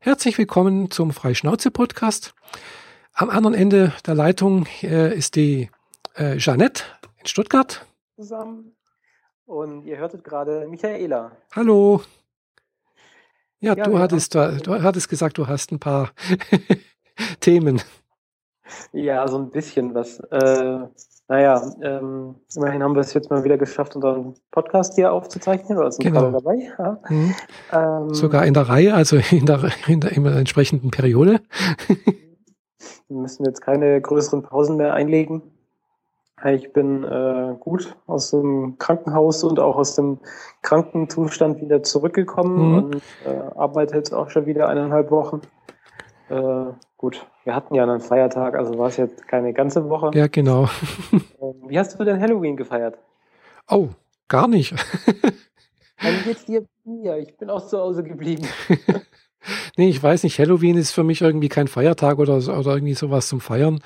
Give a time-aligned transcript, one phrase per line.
[0.00, 2.32] Herzlich willkommen zum Freischnauze-Podcast.
[3.14, 5.70] Am anderen Ende der Leitung äh, ist die
[6.14, 6.84] äh, Jeanette
[7.16, 7.84] in Stuttgart.
[8.14, 8.76] Zusammen.
[9.44, 11.32] Und ihr hörtet gerade Michaela.
[11.52, 12.02] Hallo.
[13.58, 16.12] Ja, ja du, hattest, du hattest gesagt, du hast ein paar
[17.40, 17.82] Themen.
[18.92, 20.20] Ja, so ein bisschen was.
[20.20, 20.86] Äh,
[21.28, 25.76] naja, ähm, immerhin haben wir es jetzt mal wieder geschafft, unseren Podcast hier aufzuzeichnen.
[25.76, 26.30] Oder sind genau.
[26.30, 26.70] dabei?
[26.78, 26.98] Ja.
[27.10, 27.34] Mhm.
[27.70, 31.40] Ähm, Sogar in der Reihe, also in der, in der, in der entsprechenden Periode.
[33.08, 35.42] wir müssen jetzt keine größeren Pausen mehr einlegen.
[36.46, 40.20] Ich bin äh, gut aus dem Krankenhaus und auch aus dem
[40.62, 42.78] Krankenzustand wieder zurückgekommen mhm.
[42.78, 45.42] und äh, arbeite jetzt auch schon wieder eineinhalb Wochen.
[46.30, 50.10] Äh, gut, wir hatten ja einen Feiertag, also war es jetzt keine ganze Woche.
[50.14, 50.68] Ja, genau.
[51.40, 52.98] Ähm, wie hast du denn Halloween gefeiert?
[53.68, 53.90] Oh,
[54.26, 54.74] gar nicht.
[56.02, 57.16] Dann geht's dir mir.
[57.18, 58.44] Ich bin auch zu Hause geblieben.
[59.76, 60.38] nee, ich weiß nicht.
[60.40, 63.80] Halloween ist für mich irgendwie kein Feiertag oder, oder irgendwie sowas zum Feiern.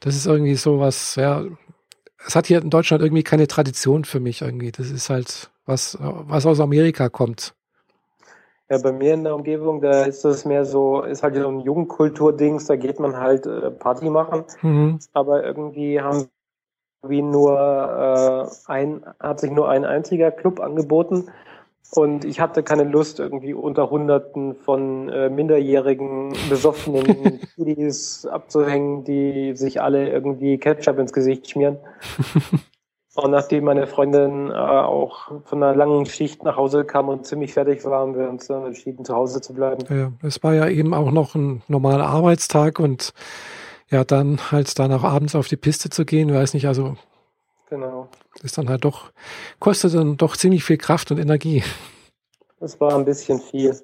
[0.00, 1.44] Das ist irgendwie sowas, ja.
[2.26, 4.72] Es hat hier in Deutschland irgendwie keine Tradition für mich irgendwie.
[4.72, 7.54] Das ist halt was, was aus Amerika kommt.
[8.70, 11.60] Ja, bei mir in der Umgebung, da ist das mehr so, ist halt so ein
[11.60, 14.44] Jugendkultur-Dings, da geht man halt äh, Party machen.
[14.62, 15.00] Mhm.
[15.12, 16.28] Aber irgendwie haben
[17.02, 21.30] wie nur äh, ein, hat sich nur ein einziger Club angeboten.
[21.92, 29.56] Und ich hatte keine Lust, irgendwie unter Hunderten von äh, minderjährigen, besoffenen Kiddies abzuhängen, die
[29.56, 31.78] sich alle irgendwie Ketchup ins Gesicht schmieren.
[33.16, 37.54] Und nachdem meine Freundin äh, auch von einer langen Schicht nach Hause kam und ziemlich
[37.54, 39.84] fertig war, haben wir uns dann entschieden, zu Hause zu bleiben.
[39.88, 43.12] Ja, es war ja eben auch noch ein normaler Arbeitstag und
[43.88, 46.96] ja, dann halt danach abends auf die Piste zu gehen, weiß nicht, also
[47.68, 48.08] genau.
[48.44, 49.10] ist dann halt doch,
[49.58, 51.64] kostet dann doch ziemlich viel Kraft und Energie.
[52.60, 53.74] Das war ein bisschen viel.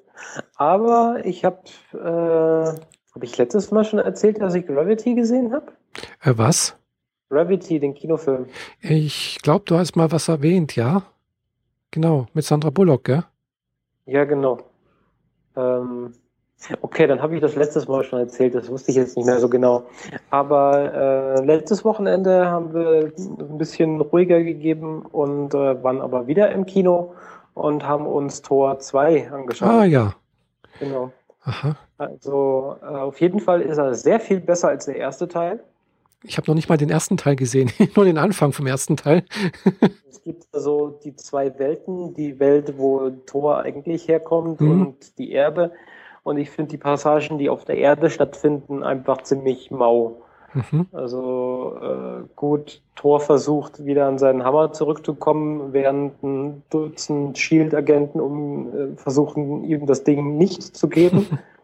[0.55, 5.73] Aber ich habe, äh, habe ich letztes Mal schon erzählt, dass ich Gravity gesehen habe?
[6.21, 6.77] Äh, was?
[7.29, 8.45] Gravity, den Kinofilm.
[8.81, 11.03] Ich glaube, du hast mal was erwähnt, ja?
[11.91, 13.23] Genau, mit Sandra Bullock, gell?
[14.05, 14.59] Ja, genau.
[15.55, 16.13] Ähm,
[16.81, 19.39] okay, dann habe ich das letztes Mal schon erzählt, das wusste ich jetzt nicht mehr
[19.39, 19.83] so genau.
[20.29, 26.51] Aber äh, letztes Wochenende haben wir ein bisschen ruhiger gegeben und äh, waren aber wieder
[26.51, 27.13] im Kino
[27.53, 29.69] und haben uns Tor 2 angeschaut.
[29.69, 30.13] Ah ja.
[30.79, 31.11] Genau.
[31.43, 31.75] Aha.
[31.97, 35.63] Also äh, auf jeden Fall ist er sehr viel besser als der erste Teil.
[36.23, 39.23] Ich habe noch nicht mal den ersten Teil gesehen, nur den Anfang vom ersten Teil.
[40.09, 44.71] es gibt also die zwei Welten, die Welt, wo Thor eigentlich herkommt mhm.
[44.71, 45.71] und die Erde.
[46.23, 50.21] Und ich finde die Passagen, die auf der Erde stattfinden, einfach ziemlich mau.
[50.53, 50.87] Mhm.
[50.91, 58.67] Also äh, gut, Thor versucht wieder an seinen Hammer zurückzukommen, während ein Dutzend Shield-Agenten um
[58.67, 61.27] äh, versuchen, ihm das Ding nicht zu geben.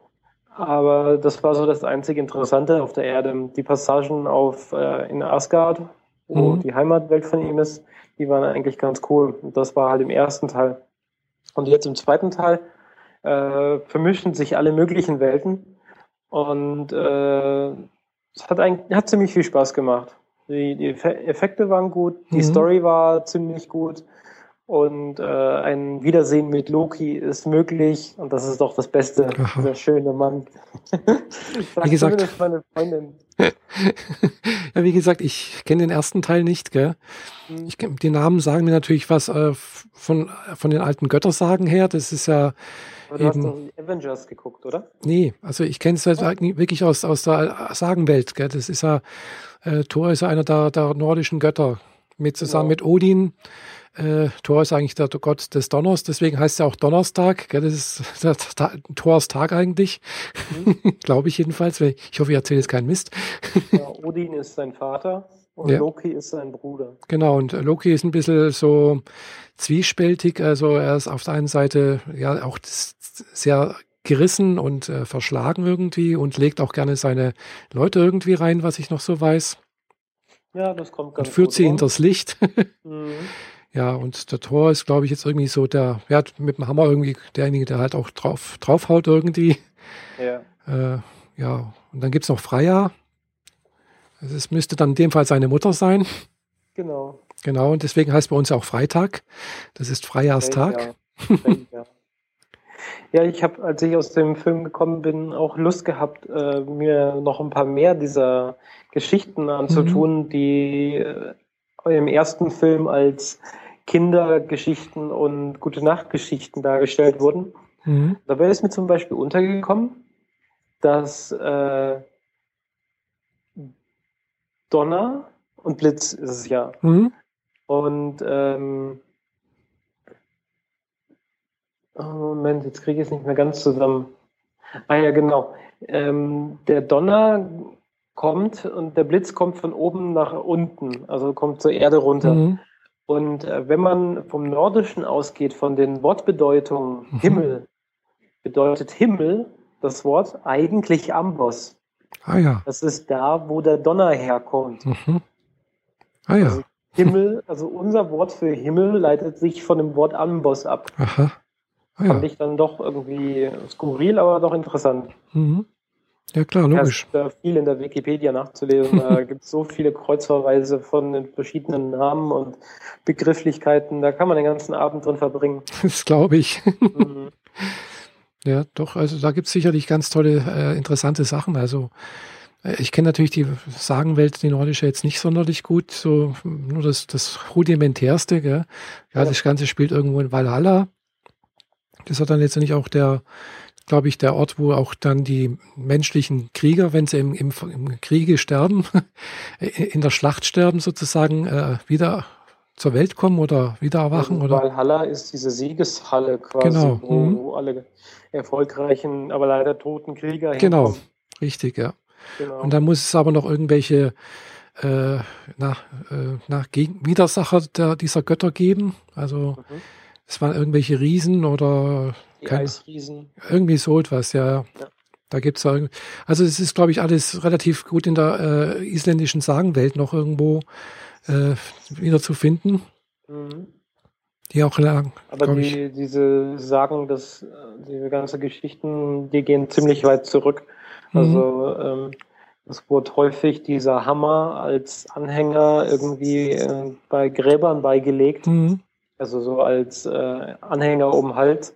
[0.55, 3.49] Aber das war so das einzige Interessante auf der Erde.
[3.55, 5.81] Die Passagen auf äh, in Asgard,
[6.27, 6.59] wo mhm.
[6.61, 7.83] die Heimatwelt von ihm ist,
[8.19, 9.35] die waren eigentlich ganz cool.
[9.41, 10.81] Und das war halt im ersten Teil.
[11.55, 12.59] Und jetzt im zweiten Teil
[13.23, 15.77] äh, vermischen sich alle möglichen Welten.
[16.29, 17.67] Und äh,
[18.35, 20.15] es hat, eigentlich, hat ziemlich viel Spaß gemacht.
[20.47, 22.43] Die, die Effekte waren gut, die mhm.
[22.43, 24.03] Story war ziemlich gut
[24.65, 29.61] und äh, ein Wiedersehen mit Loki ist möglich und das ist doch das Beste, Aha.
[29.61, 30.45] der schöne Mann.
[31.83, 32.21] wie gesagt,
[34.75, 36.95] ja, wie gesagt, ich kenne den ersten Teil nicht, gell?
[37.49, 37.65] Mhm.
[37.67, 41.87] Ich, die Namen sagen mir natürlich was äh, von, von den alten Göttersagen her.
[41.87, 42.53] Das ist ja.
[43.09, 44.87] Aber du eben, hast doch Avengers geguckt, oder?
[45.03, 46.57] Nee, also ich kenne es halt oh.
[46.57, 48.47] wirklich aus, aus der Sagenwelt, gell?
[48.47, 49.01] Das ist ja,
[49.63, 51.79] äh, Thor ist ja einer der, der nordischen Götter.
[52.17, 52.69] Mit zusammen genau.
[52.69, 53.33] mit Odin
[53.95, 57.49] äh, Thor ist eigentlich der Gott des Donners, deswegen heißt er auch Donnerstag.
[57.49, 57.61] Gell?
[57.61, 60.01] Das ist der Ta Thors Tag eigentlich.
[60.65, 60.97] Mhm.
[61.03, 61.79] Glaube ich jedenfalls.
[61.81, 63.11] Ich hoffe, ich erzähle jetzt keinen Mist.
[63.71, 65.77] ja, Odin ist sein Vater und ja.
[65.77, 66.97] Loki ist sein Bruder.
[67.07, 69.01] Genau, und Loki ist ein bisschen so
[69.57, 70.41] zwiespältig.
[70.41, 76.15] Also er ist auf der einen Seite ja auch sehr gerissen und äh, verschlagen irgendwie
[76.15, 77.33] und legt auch gerne seine
[77.71, 79.57] Leute irgendwie rein, was ich noch so weiß.
[80.55, 82.37] Ja, das kommt ganz Und führt sie hinters Licht.
[82.83, 83.13] mhm.
[83.73, 86.85] Ja, und der Tor ist, glaube ich, jetzt irgendwie so der, ja, mit dem Hammer
[86.85, 89.57] irgendwie derjenige, der halt auch drauf, draufhaut irgendwie.
[90.19, 90.41] Ja.
[90.67, 90.99] Äh,
[91.37, 92.91] ja, und dann gibt's noch Freya.
[94.21, 96.05] Es müsste dann in dem Fall seine Mutter sein.
[96.75, 97.19] Genau.
[97.43, 99.23] Genau, und deswegen heißt bei uns auch Freitag.
[99.73, 100.95] Das ist Freijahrstag.
[101.71, 101.83] Ja,
[103.11, 107.15] ja ich habe, als ich aus dem Film gekommen bin, auch Lust gehabt, äh, mir
[107.15, 108.55] noch ein paar mehr dieser
[108.91, 110.29] Geschichten anzutun, mhm.
[110.29, 111.33] die äh,
[111.85, 113.39] im ersten Film als
[113.85, 117.53] Kindergeschichten und Gute Nachtgeschichten dargestellt wurden.
[117.85, 118.17] Mhm.
[118.27, 120.05] Dabei ist mir zum Beispiel untergekommen,
[120.81, 121.99] dass äh,
[124.69, 125.25] Donner
[125.57, 126.71] und Blitz ist es ja.
[126.81, 127.13] Mhm.
[127.67, 128.99] Und ähm,
[131.95, 134.07] oh Moment, jetzt kriege ich es nicht mehr ganz zusammen.
[134.87, 135.53] Ah ja, genau.
[135.87, 137.49] Ähm, der Donner
[138.15, 142.33] kommt und der Blitz kommt von oben nach unten, also kommt zur Erde runter.
[142.33, 142.59] Mhm.
[143.05, 147.19] Und äh, wenn man vom Nordischen ausgeht, von den Wortbedeutungen mhm.
[147.19, 147.67] Himmel,
[148.43, 149.45] bedeutet Himmel
[149.81, 151.75] das Wort eigentlich Amboss.
[152.23, 152.61] Ah ja.
[152.65, 154.85] Das ist da, wo der Donner herkommt.
[154.85, 155.21] Mhm.
[156.25, 156.45] Ah ja.
[156.45, 156.63] Also
[156.93, 160.91] Himmel, also unser Wort für Himmel leitet sich von dem Wort Amboss ab.
[160.97, 161.31] Aha.
[161.95, 162.27] Ah, Fand ja.
[162.27, 165.11] ich dann doch irgendwie skurril, aber doch interessant.
[165.33, 165.65] Mhm.
[166.35, 167.07] Ja klar, logisch.
[167.11, 168.99] Da ist viel in der Wikipedia nachzulesen.
[168.99, 172.57] Da gibt es so viele Kreuzverweise von den verschiedenen Namen und
[173.05, 174.01] Begrifflichkeiten.
[174.01, 175.61] Da kann man den ganzen Abend drin verbringen.
[175.83, 176.61] Das glaube ich.
[176.79, 177.29] Mhm.
[178.45, 181.55] Ja, doch, also da gibt es sicherlich ganz tolle, äh, interessante Sachen.
[181.55, 181.91] Also
[182.63, 187.07] äh, ich kenne natürlich die Sagenwelt, die nordische, jetzt nicht sonderlich gut, so nur das,
[187.07, 188.41] das rudimentärste.
[188.41, 188.65] Gell?
[189.13, 190.89] Ja, ja, das Ganze spielt irgendwo in Valhalla.
[192.05, 193.21] Das hat dann letztendlich auch der,
[193.85, 198.01] glaube ich, der Ort, wo auch dann die menschlichen Krieger, wenn sie im, im, im
[198.01, 198.85] Kriege sterben,
[199.59, 202.25] in der Schlacht sterben sozusagen, äh, wieder
[202.75, 204.41] zur Welt kommen oder wieder erwachen?
[204.41, 204.63] Also oder?
[204.63, 206.99] Valhalla ist diese Siegeshalle quasi, genau.
[207.01, 207.37] wo, mhm.
[207.37, 207.85] wo alle
[208.31, 210.95] erfolgreichen, aber leider toten Krieger Genau,
[211.39, 211.93] richtig, ja.
[212.37, 212.61] Genau.
[212.61, 214.13] Und dann muss es aber noch irgendwelche
[214.81, 215.17] äh,
[215.57, 218.95] nach, äh, nach Gegen Widersacher der, dieser Götter geben.
[219.13, 219.81] Also mhm.
[220.25, 222.15] es waren irgendwelche Riesen oder
[222.49, 223.29] Die Eisriesen.
[223.49, 224.65] irgendwie so etwas, ja.
[224.79, 224.87] ja.
[225.29, 225.79] Da gibt's ja,
[226.27, 230.59] also es ist, glaube ich, alles relativ gut in der äh, isländischen Sagenwelt noch irgendwo
[231.27, 231.55] äh,
[231.89, 232.83] wieder zu finden.
[233.27, 233.67] Mhm.
[234.51, 235.11] Die auch lang.
[235.31, 237.43] Aber die, diese Sagen, dass
[237.87, 240.63] diese ganzen Geschichten, die gehen ziemlich weit zurück.
[241.11, 241.19] Mhm.
[241.19, 242.11] Also ähm,
[242.65, 248.47] es wurde häufig dieser Hammer als Anhänger irgendwie äh, bei Gräbern beigelegt.
[248.47, 248.81] Mhm.
[249.17, 251.75] Also so als äh, Anhänger um Hals,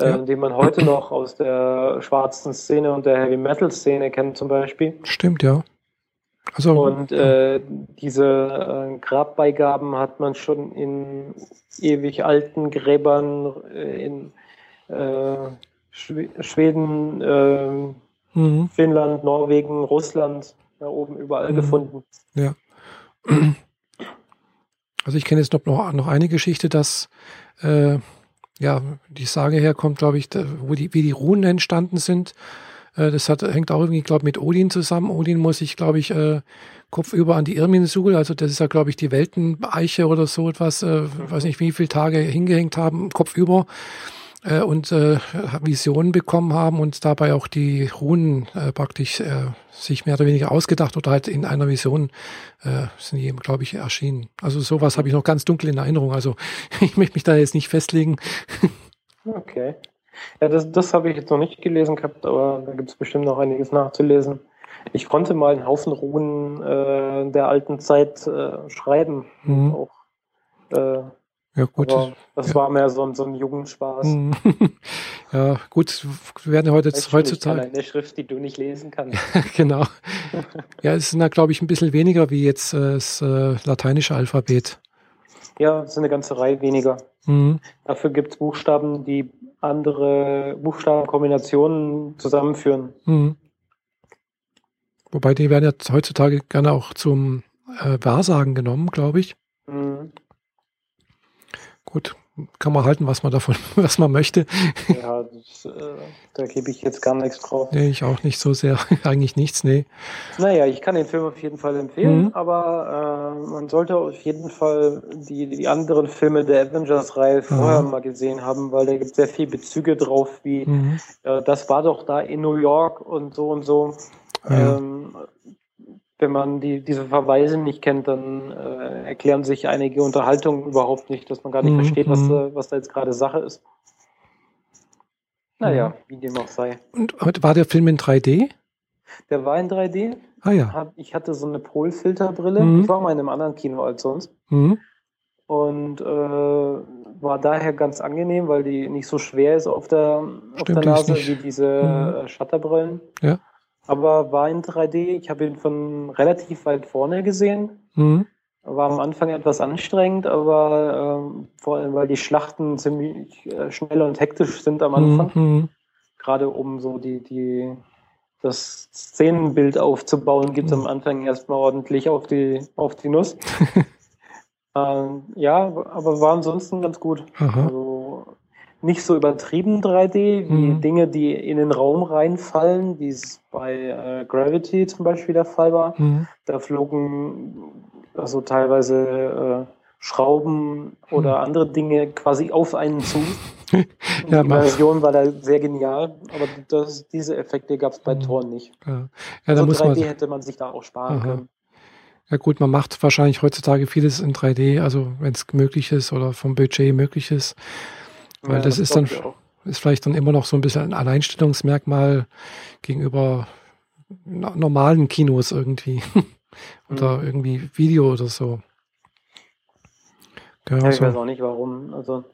[0.00, 0.18] äh, ja.
[0.18, 4.48] den man heute noch aus der schwarzen Szene und der Heavy Metal Szene kennt zum
[4.48, 4.98] Beispiel.
[5.02, 5.62] Stimmt, ja.
[6.54, 7.60] Also, und äh,
[8.00, 11.34] diese äh, Grabbeigaben hat man schon in
[11.78, 14.32] ewig alten Gräbern äh, in
[14.88, 15.36] äh,
[15.92, 18.68] Schweden, äh, mhm.
[18.68, 21.56] Finnland, Norwegen, Russland, da oben überall mhm.
[21.56, 22.04] gefunden.
[22.34, 22.54] Ja.
[25.04, 27.08] Also ich kenne jetzt noch, noch eine Geschichte, dass
[27.60, 27.98] äh,
[28.60, 32.34] ja die Sage herkommt, glaube ich, da, wo die, wie die Runen entstanden sind.
[32.94, 35.10] Äh, das hat, hängt auch irgendwie, glaube ich, mit Odin zusammen.
[35.10, 36.42] Odin muss sich, glaube ich, äh,
[36.90, 40.82] kopfüber an die Irminsul, also das ist ja, glaube ich, die Welteneiche oder so etwas,
[40.82, 43.66] äh, weiß nicht, wie viele Tage hingehängt haben, kopfüber
[44.44, 45.18] äh, und äh,
[45.62, 50.52] Visionen bekommen haben und dabei auch die Runen äh, praktisch äh, sich mehr oder weniger
[50.52, 52.10] ausgedacht oder halt in einer Vision
[52.62, 54.28] äh, sind die, glaube ich, erschienen.
[54.42, 56.12] Also sowas habe ich noch ganz dunkel in Erinnerung.
[56.12, 56.36] Also
[56.80, 58.16] ich möchte mich da jetzt nicht festlegen.
[59.24, 59.74] Okay.
[60.40, 63.24] Ja, das, das habe ich jetzt noch nicht gelesen gehabt, aber da gibt es bestimmt
[63.24, 64.40] noch einiges nachzulesen.
[64.92, 69.26] Ich konnte mal einen Haufen Runen äh, der alten Zeit äh, schreiben.
[69.44, 69.74] Mhm.
[69.74, 69.90] Auch,
[70.70, 71.02] äh,
[71.56, 71.92] ja, gut.
[72.36, 72.54] das ja.
[72.54, 74.06] war mehr so ein, so ein Jugendspaß.
[74.06, 74.32] Mhm.
[75.32, 76.06] ja, gut,
[76.44, 77.62] wir werden heute, Weißt heutzutage.
[77.62, 79.18] Eine Schrift, die du nicht lesen kannst.
[79.56, 79.84] genau.
[80.82, 84.14] Ja, es sind da, glaube ich, ein bisschen weniger wie jetzt äh, das äh, lateinische
[84.14, 84.80] Alphabet.
[85.58, 86.96] Ja, es ist eine ganze Reihe weniger.
[87.26, 87.58] Mhm.
[87.84, 89.30] Dafür gibt es Buchstaben, die
[89.60, 92.94] andere Buchstabenkombinationen zusammenführen.
[93.04, 93.36] Mhm.
[95.10, 97.42] Wobei die werden jetzt heutzutage gerne auch zum
[97.80, 99.36] äh, Wahrsagen genommen, glaube ich.
[99.66, 100.12] Mhm.
[101.84, 102.14] Gut,
[102.58, 104.46] kann man halten, was man davon, was man möchte.
[104.88, 105.94] Ja, das, äh,
[106.34, 107.70] da gebe ich jetzt gar nichts drauf.
[107.72, 108.78] Nee, ich auch nicht so sehr.
[109.04, 109.86] Eigentlich nichts, nee.
[110.38, 112.30] Naja, ich kann den Film auf jeden Fall empfehlen, mhm.
[112.34, 117.90] aber äh, man sollte auf jeden Fall die, die anderen Filme der Avengers-Reihe vorher mhm.
[117.90, 120.98] mal gesehen haben, weil da gibt sehr viele Bezüge drauf, wie mhm.
[121.24, 123.96] äh, das war doch da in New York und so und so.
[124.48, 124.76] Ja.
[124.76, 125.16] Ähm,
[126.20, 131.30] wenn man die, diese Verweise nicht kennt, dann äh, erklären sich einige Unterhaltungen überhaupt nicht,
[131.30, 131.80] dass man gar nicht mhm.
[131.80, 132.30] versteht, was, mhm.
[132.30, 133.62] äh, was da jetzt gerade Sache ist.
[135.58, 135.94] Naja, mhm.
[136.08, 136.78] wie dem auch sei.
[136.92, 138.50] Und war der Film in 3D?
[139.28, 140.16] Der war in 3D.
[140.42, 140.92] Ah ja.
[140.96, 142.60] Ich hatte so eine Polfilterbrille.
[142.60, 142.82] Mhm.
[142.82, 144.32] Ich war mal in einem anderen Kino als sonst.
[144.48, 144.78] Mhm.
[145.46, 150.22] Und äh, war daher ganz angenehm, weil die nicht so schwer ist auf der,
[150.54, 152.28] auf der Nase wie diese mhm.
[152.28, 153.00] Shutterbrillen.
[153.20, 153.40] Ja
[153.86, 155.18] aber war in 3D.
[155.18, 157.90] Ich habe ihn von relativ weit vorne gesehen.
[157.94, 158.26] Mhm.
[158.62, 164.02] war am Anfang etwas anstrengend, aber ähm, vor allem, weil die Schlachten ziemlich äh, schnell
[164.02, 165.30] und hektisch sind am Anfang.
[165.34, 165.68] Mhm.
[166.18, 167.74] Gerade um so die, die,
[168.42, 173.36] das Szenenbild aufzubauen, gibt es am Anfang erstmal ordentlich auf die, auf die Nuss.
[174.76, 177.24] ähm, ja, aber war ansonsten ganz gut.
[177.38, 177.89] Also
[178.82, 180.80] nicht so übertrieben 3D, wie mhm.
[180.80, 185.72] Dinge, die in den Raum reinfallen, wie es bei äh, Gravity zum Beispiel der Fall
[185.72, 185.94] war.
[185.98, 186.26] Mhm.
[186.46, 187.72] Da flogen
[188.14, 191.44] also teilweise äh, Schrauben oder hm.
[191.44, 193.22] andere Dinge quasi auf einen zu.
[194.28, 198.20] ja, die Version war da sehr genial, aber das, diese Effekte gab es bei hm.
[198.20, 198.72] Tor nicht.
[198.86, 199.08] Ja, ja
[199.44, 201.26] da also muss 3D man, hätte man sich da auch sparen aha.
[201.26, 201.48] können.
[202.30, 206.32] Ja gut, man macht wahrscheinlich heutzutage vieles in 3D, also wenn es möglich ist oder
[206.32, 207.54] vom Budget möglich ist.
[208.42, 209.08] Weil ja, das, das ist dann
[209.64, 212.26] ist vielleicht dann immer noch so ein bisschen ein Alleinstellungsmerkmal
[212.82, 213.46] gegenüber
[214.24, 216.02] normalen Kinos irgendwie.
[216.90, 217.26] oder mhm.
[217.26, 218.60] irgendwie Video oder so.
[220.68, 221.94] Ja, ich weiß auch nicht warum.
[221.94, 222.24] Also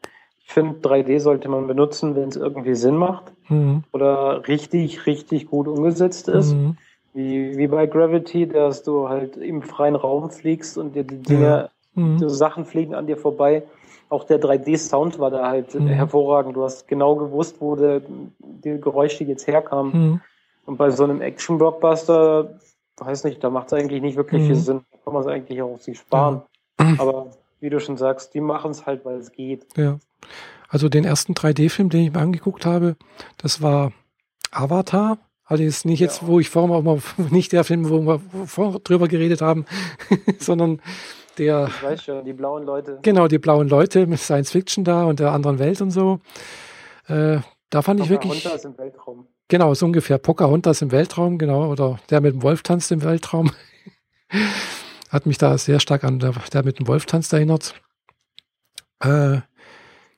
[0.45, 3.83] ich finde 3D sollte man benutzen, wenn es irgendwie Sinn macht mhm.
[3.93, 6.55] oder richtig, richtig gut umgesetzt ist.
[6.55, 6.77] Mhm.
[7.15, 11.71] Wie, wie bei Gravity, dass du halt im freien Raum fliegst und dir die Dinge,
[11.95, 12.19] mhm.
[12.19, 13.63] die Sachen fliegen an dir vorbei.
[14.09, 15.89] Auch der 3D-Sound war da halt mhm.
[15.89, 16.57] hervorragend.
[16.57, 18.03] Du hast genau gewusst, wo der,
[18.39, 19.93] die Geräusche jetzt herkamen.
[19.93, 20.21] Mhm.
[20.65, 22.59] Und bei so einem Action-Blockbuster
[22.99, 24.47] weiß nicht, da macht es eigentlich nicht wirklich mhm.
[24.47, 24.81] viel Sinn.
[24.91, 26.43] Da kann man es eigentlich auch sich sparen.
[26.81, 26.95] Ja.
[26.99, 27.27] Aber
[27.61, 29.67] wie du schon sagst, die machen es halt, weil es geht.
[29.77, 29.99] Ja.
[30.69, 32.97] Also den ersten 3D-Film, den ich mir angeguckt habe,
[33.39, 33.93] das war
[34.51, 35.19] Avatar.
[35.45, 36.29] Also jetzt nicht jetzt, ja.
[36.29, 36.99] wo ich vorher mal,
[37.31, 39.65] nicht der Film, wo wir vorher drüber geredet haben,
[40.39, 40.81] sondern
[41.39, 41.69] der.
[41.69, 42.99] Ich weiß schon, die blauen Leute.
[43.03, 46.21] Genau, die blauen Leute mit Science Fiction da und der anderen Welt und so.
[47.07, 47.39] Äh,
[47.71, 48.45] da fand ich wirklich.
[48.65, 49.27] Im Weltraum.
[49.49, 50.19] Genau, so ungefähr.
[50.19, 53.53] Pocahontas im Weltraum, genau, oder der mit dem Wolf tanzt im Weltraum.
[55.11, 57.75] Hat mich da sehr stark an der, der mit dem Wolf tanzt erinnert.
[59.01, 59.39] Äh,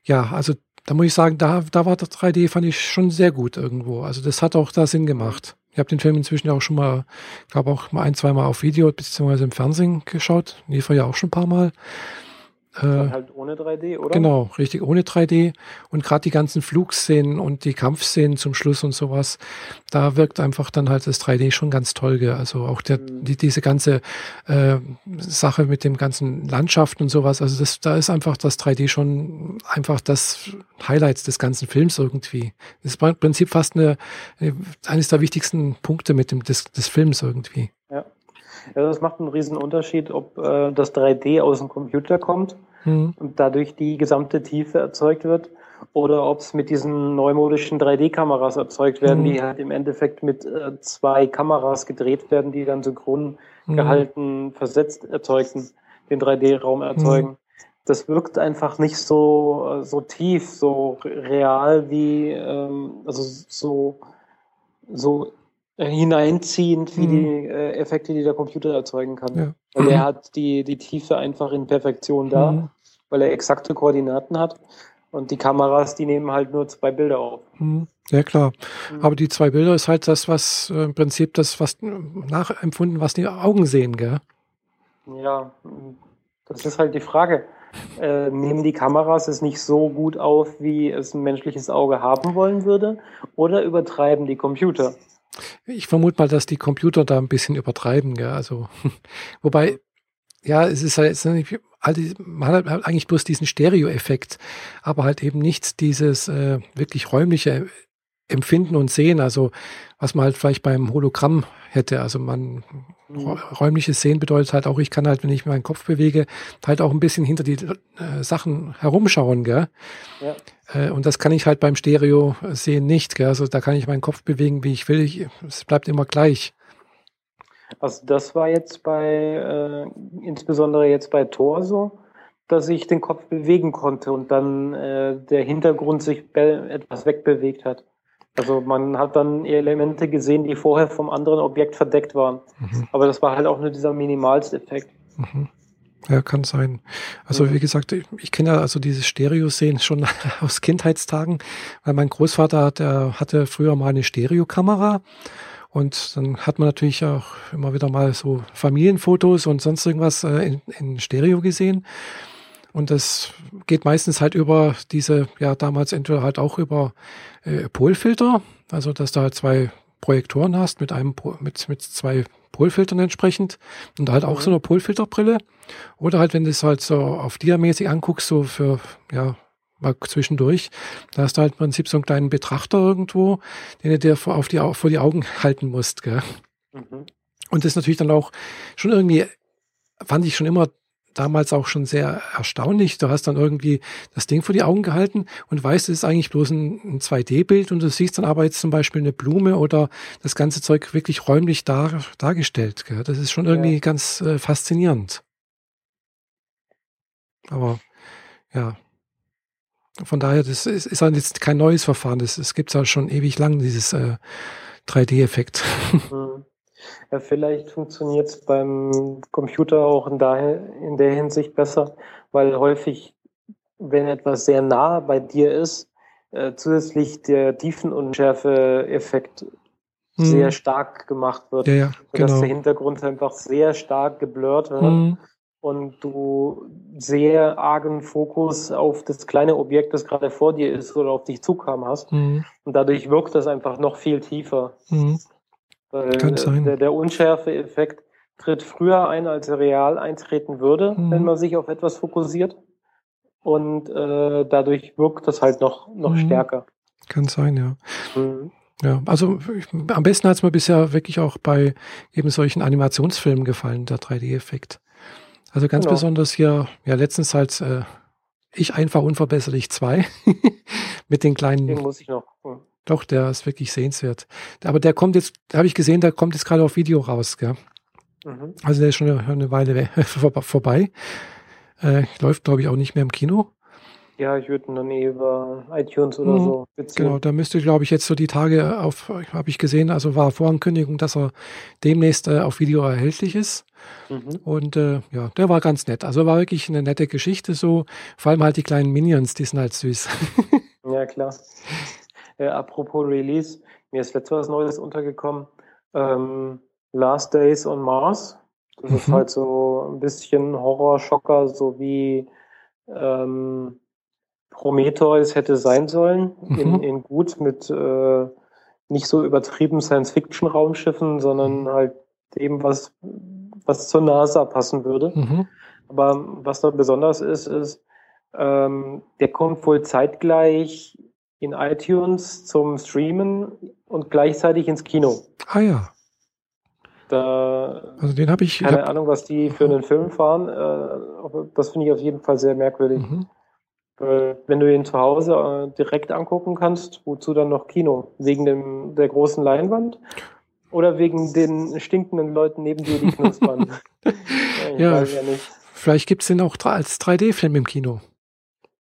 [0.02, 0.54] ja, also
[0.86, 4.00] da muss ich sagen, da, da war das 3D, fand ich schon sehr gut irgendwo.
[4.00, 5.57] Also das hat auch da Sinn gemacht.
[5.72, 7.04] Ich habe den Film inzwischen auch schon mal,
[7.50, 10.62] glaube auch mal ein, zwei Mal auf Video beziehungsweise im Fernsehen geschaut.
[10.68, 11.72] Er ja auch schon ein paar Mal.
[12.82, 14.10] Äh, halt ohne 3D, oder?
[14.10, 15.52] Genau, richtig, ohne 3D.
[15.90, 19.38] Und gerade die ganzen Flugszenen und die Kampfszenen zum Schluss und sowas,
[19.90, 22.18] da wirkt einfach dann halt das 3D schon ganz toll.
[22.30, 23.24] Also auch der, mhm.
[23.24, 24.00] die, diese ganze
[24.46, 24.76] äh,
[25.18, 29.58] Sache mit dem ganzen Landschaft und sowas, also das, da ist einfach das 3D schon
[29.68, 30.50] einfach das
[30.86, 32.52] Highlights des ganzen Films irgendwie.
[32.82, 33.96] Das ist im Prinzip fast eine,
[34.86, 37.70] eines der wichtigsten Punkte mit dem, des, des Films irgendwie.
[37.90, 38.04] Ja.
[38.74, 43.14] Ja, das macht einen riesen Unterschied, ob äh, das 3D aus dem Computer kommt mhm.
[43.16, 45.50] und dadurch die gesamte Tiefe erzeugt wird
[45.92, 49.24] oder ob es mit diesen neumodischen 3D-Kameras erzeugt werden, mhm.
[49.24, 53.76] die halt im Endeffekt mit äh, zwei Kameras gedreht werden, die dann synchron mhm.
[53.76, 55.70] gehalten, versetzt erzeugten,
[56.10, 57.28] den 3D-Raum erzeugen.
[57.30, 57.36] Mhm.
[57.84, 63.98] Das wirkt einfach nicht so, äh, so tief, so real wie, ähm, also so,
[64.92, 65.32] so
[65.86, 67.10] hineinziehend wie mhm.
[67.10, 69.36] die äh, Effekte, die der Computer erzeugen kann.
[69.36, 69.54] Ja.
[69.74, 72.70] Weil er hat die, die Tiefe einfach in Perfektion da, mhm.
[73.10, 74.58] weil er exakte Koordinaten hat.
[75.10, 77.40] Und die Kameras, die nehmen halt nur zwei Bilder auf.
[77.58, 77.86] Mhm.
[78.10, 78.52] Ja, klar.
[78.92, 79.04] Mhm.
[79.04, 83.14] Aber die zwei Bilder ist halt das, was äh, im Prinzip das, was nachempfunden, was
[83.14, 84.18] die Augen sehen, gell?
[85.06, 85.50] Ja,
[86.46, 87.44] das ist halt die Frage.
[88.00, 92.34] Äh, nehmen die Kameras es nicht so gut auf, wie es ein menschliches Auge haben
[92.34, 92.98] wollen würde?
[93.36, 94.94] Oder übertreiben die Computer?
[95.66, 98.28] Ich vermute mal, dass die Computer da ein bisschen übertreiben, gell?
[98.28, 98.68] Also,
[99.42, 99.78] wobei,
[100.42, 101.22] ja, es ist halt,
[102.18, 104.38] man hat halt eigentlich bloß diesen Stereo-Effekt,
[104.82, 107.68] aber halt eben nicht dieses äh, wirklich räumliche
[108.28, 109.50] Empfinden und Sehen, also
[109.98, 112.00] was man halt vielleicht beim Hologramm hätte.
[112.00, 112.62] Also man
[113.08, 113.38] mhm.
[113.60, 116.26] räumliches Sehen bedeutet halt auch, ich kann halt, wenn ich meinen Kopf bewege,
[116.66, 119.68] halt auch ein bisschen hinter die äh, Sachen herumschauen, gell?
[120.20, 120.36] Ja.
[120.72, 123.28] Äh, und das kann ich halt beim Stereo sehen nicht, gell?
[123.28, 125.00] Also da kann ich meinen Kopf bewegen, wie ich will.
[125.00, 126.52] Ich, es bleibt immer gleich.
[127.80, 129.86] Also das war jetzt bei, äh,
[130.26, 131.98] insbesondere jetzt bei Tor so,
[132.46, 137.84] dass ich den Kopf bewegen konnte und dann äh, der Hintergrund sich etwas wegbewegt hat.
[138.38, 142.40] Also man hat dann Elemente gesehen, die vorher vom anderen Objekt verdeckt waren.
[142.58, 142.88] Mhm.
[142.92, 144.88] Aber das war halt auch nur dieser Minimalsteffekt.
[145.16, 145.48] Mhm.
[146.08, 146.80] Ja, kann sein.
[147.26, 147.54] Also mhm.
[147.54, 150.06] wie gesagt, ich, ich kenne ja also dieses Stereo-Sehen schon
[150.40, 151.38] aus Kindheitstagen,
[151.84, 155.02] weil mein Großvater, der hatte früher mal eine Stereokamera
[155.70, 160.46] und dann hat man natürlich auch immer wieder mal so Familienfotos und sonst irgendwas äh,
[160.46, 161.84] in, in Stereo gesehen.
[162.72, 163.32] Und das
[163.66, 166.92] geht meistens halt über diese, ja, damals entweder halt auch über
[167.42, 169.70] äh, Polfilter, also dass du halt zwei
[170.00, 173.58] Projektoren hast mit einem mit, mit zwei Polfiltern entsprechend
[173.98, 174.42] und halt auch mhm.
[174.42, 175.38] so eine Polfilterbrille.
[175.96, 178.80] Oder halt, wenn du es halt so auf diamäßig anguckst, so für,
[179.12, 179.36] ja,
[179.80, 180.70] mal zwischendurch,
[181.14, 183.40] da hast du halt im Prinzip so einen kleinen Betrachter irgendwo,
[183.82, 186.22] den du dir vor, auf die, vor die Augen halten musst, gell?
[186.72, 187.06] Mhm.
[187.50, 188.30] Und das ist natürlich dann auch
[188.76, 189.24] schon irgendwie,
[190.04, 190.68] fand ich schon immer
[191.18, 192.98] damals auch schon sehr erstaunlich.
[192.98, 193.80] Du hast dann irgendwie
[194.14, 197.72] das Ding vor die Augen gehalten und weißt, es ist eigentlich bloß ein, ein 2D-Bild
[197.72, 199.88] und du siehst dann aber jetzt zum Beispiel eine Blume oder
[200.22, 202.84] das ganze Zeug wirklich räumlich dar, dargestellt.
[202.86, 203.02] Gell?
[203.04, 203.80] Das ist schon irgendwie ja.
[203.80, 205.22] ganz äh, faszinierend.
[207.50, 207.80] Aber
[208.52, 208.76] ja,
[210.04, 212.18] von daher, das ist, ist halt jetzt kein neues Verfahren.
[212.18, 214.16] Das, das gibt es ja schon ewig lang, dieses äh,
[214.86, 215.64] 3D-Effekt.
[215.92, 216.44] Mhm.
[217.10, 221.96] Ja, vielleicht funktioniert es beim Computer auch in, daher, in der Hinsicht besser,
[222.32, 223.14] weil häufig,
[223.78, 225.88] wenn etwas sehr nah bei dir ist,
[226.32, 229.46] äh, zusätzlich der Tiefenunschärfe-Effekt
[230.16, 230.24] hm.
[230.24, 231.66] sehr stark gemacht wird.
[231.68, 232.26] Ja, ja, genau.
[232.26, 234.82] Dass der Hintergrund einfach sehr stark geblurrt wird.
[234.82, 235.18] Hm
[235.60, 241.10] und du sehr argen Fokus auf das kleine Objekt, das gerade vor dir ist oder
[241.10, 242.12] auf dich zukam hast.
[242.12, 242.44] Mhm.
[242.64, 244.74] Und dadurch wirkt das einfach noch viel tiefer.
[244.88, 245.18] Mhm.
[245.90, 246.64] Kann sein.
[246.64, 248.02] Der, der Unschärfe-Effekt
[248.36, 251.10] tritt früher ein, als er real eintreten würde, mhm.
[251.10, 252.56] wenn man sich auf etwas fokussiert.
[253.42, 256.18] Und äh, dadurch wirkt das halt noch, noch mhm.
[256.18, 256.66] stärker.
[257.08, 257.76] Kann sein, ja.
[258.20, 258.52] Mhm.
[258.82, 261.74] Ja, also ich, am besten hat es mir bisher wirklich auch bei
[262.12, 264.80] eben solchen Animationsfilmen gefallen, der 3D-Effekt.
[265.50, 265.94] Also ganz genau.
[265.94, 267.82] besonders hier, ja, letztens halt äh,
[268.54, 270.06] ich einfach unverbesserlich zwei
[271.08, 271.66] mit den kleinen.
[271.66, 272.24] Den muss ich noch.
[272.44, 272.60] Hm.
[272.88, 274.26] Doch, der ist wirklich sehenswert.
[274.64, 277.54] Aber der kommt jetzt, habe ich gesehen, der kommt jetzt gerade auf Video raus, gell?
[278.24, 278.54] Mhm.
[278.62, 279.90] Also der ist schon eine, eine Weile
[280.40, 280.90] vorbei.
[281.82, 283.50] Äh, läuft, glaube ich, auch nicht mehr im Kino.
[284.16, 286.44] Ja, ich würde ihn dann eh über iTunes oder mhm.
[286.44, 287.04] so beziehen.
[287.04, 290.30] Genau, da müsste, glaube ich, jetzt so die Tage auf, habe ich gesehen, also war
[290.30, 291.30] Vorankündigung, dass er
[291.84, 293.66] demnächst äh, auf Video erhältlich ist.
[294.08, 294.40] Mhm.
[294.44, 296.04] Und äh, ja, der war ganz nett.
[296.04, 297.84] Also war wirklich eine nette Geschichte so.
[298.16, 300.08] Vor allem halt die kleinen Minions, die sind halt süß.
[300.90, 301.34] ja, klar.
[302.38, 303.60] Äh, apropos Release,
[303.92, 305.46] mir ist letztes was Neues untergekommen.
[305.94, 306.60] Ähm,
[306.92, 308.38] Last Days on Mars.
[308.80, 308.96] Das mhm.
[308.96, 312.28] ist halt so ein bisschen Horrorschocker, so wie
[312.88, 313.80] ähm,
[314.50, 316.58] Prometheus hätte sein sollen, mhm.
[316.58, 318.26] in, in gut mit äh,
[318.88, 321.68] nicht so übertrieben Science-Fiction-Raumschiffen, sondern mhm.
[321.68, 321.92] halt
[322.36, 322.94] dem, was,
[323.66, 325.12] was zur NASA passen würde.
[325.14, 325.48] Mhm.
[325.88, 327.84] Aber was da besonders ist, ist,
[328.36, 330.96] ähm, der kommt wohl zeitgleich
[331.40, 333.52] in iTunes zum Streamen
[333.86, 335.22] und gleichzeitig ins Kino.
[335.46, 335.88] Ah ja.
[337.08, 338.58] Da, also den habe ich.
[338.58, 340.48] Keine hab, Ahnung, was die für einen Film fahren.
[340.48, 342.98] Äh, das finde ich auf jeden Fall sehr merkwürdig.
[342.98, 343.26] Mhm.
[344.00, 348.12] Äh, wenn du ihn zu Hause äh, direkt angucken kannst, wozu dann noch Kino?
[348.18, 349.98] Wegen dem, der großen Leinwand?
[350.70, 353.72] Oder wegen den stinkenden Leuten neben dir, die knuspern?
[354.76, 355.06] ja, ja
[355.72, 358.00] vielleicht gibt es den auch als 3D-Film im Kino.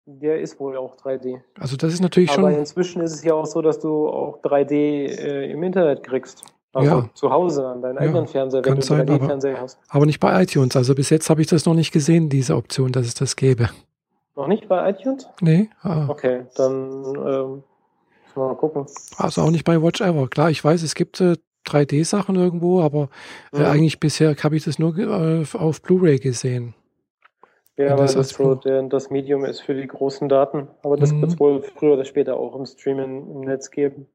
[0.08, 1.42] Der ist wohl auch 3D.
[1.60, 2.46] Also das ist natürlich Aber schon...
[2.46, 6.44] Aber inzwischen ist es ja auch so, dass du auch 3D äh, im Internet kriegst.
[6.74, 7.10] Also ja.
[7.14, 9.80] zu Hause an deinen ja, eigenen Fernseher, wenn du einen 3D-Fernseher hast.
[9.88, 10.76] Aber nicht bei iTunes.
[10.76, 13.70] Also bis jetzt habe ich das noch nicht gesehen, diese Option, dass es das gäbe.
[14.36, 15.28] Noch nicht bei iTunes?
[15.40, 15.70] Nee.
[15.82, 16.08] Ah.
[16.10, 17.64] Okay, dann ähm,
[18.36, 18.86] mal gucken.
[19.18, 20.28] Also auch nicht bei Watch Ever.
[20.28, 23.10] Klar, ich weiß, es gibt äh, 3D-Sachen irgendwo, aber
[23.54, 23.66] äh, mhm.
[23.66, 26.76] eigentlich bisher habe ich das nur äh, auf Blu-ray gesehen.
[27.78, 30.70] Ja, weil das, das so der, das Medium ist für die großen Daten.
[30.82, 31.22] Aber das mhm.
[31.22, 34.08] wird es wohl früher oder später auch im Streaming im Netz geben.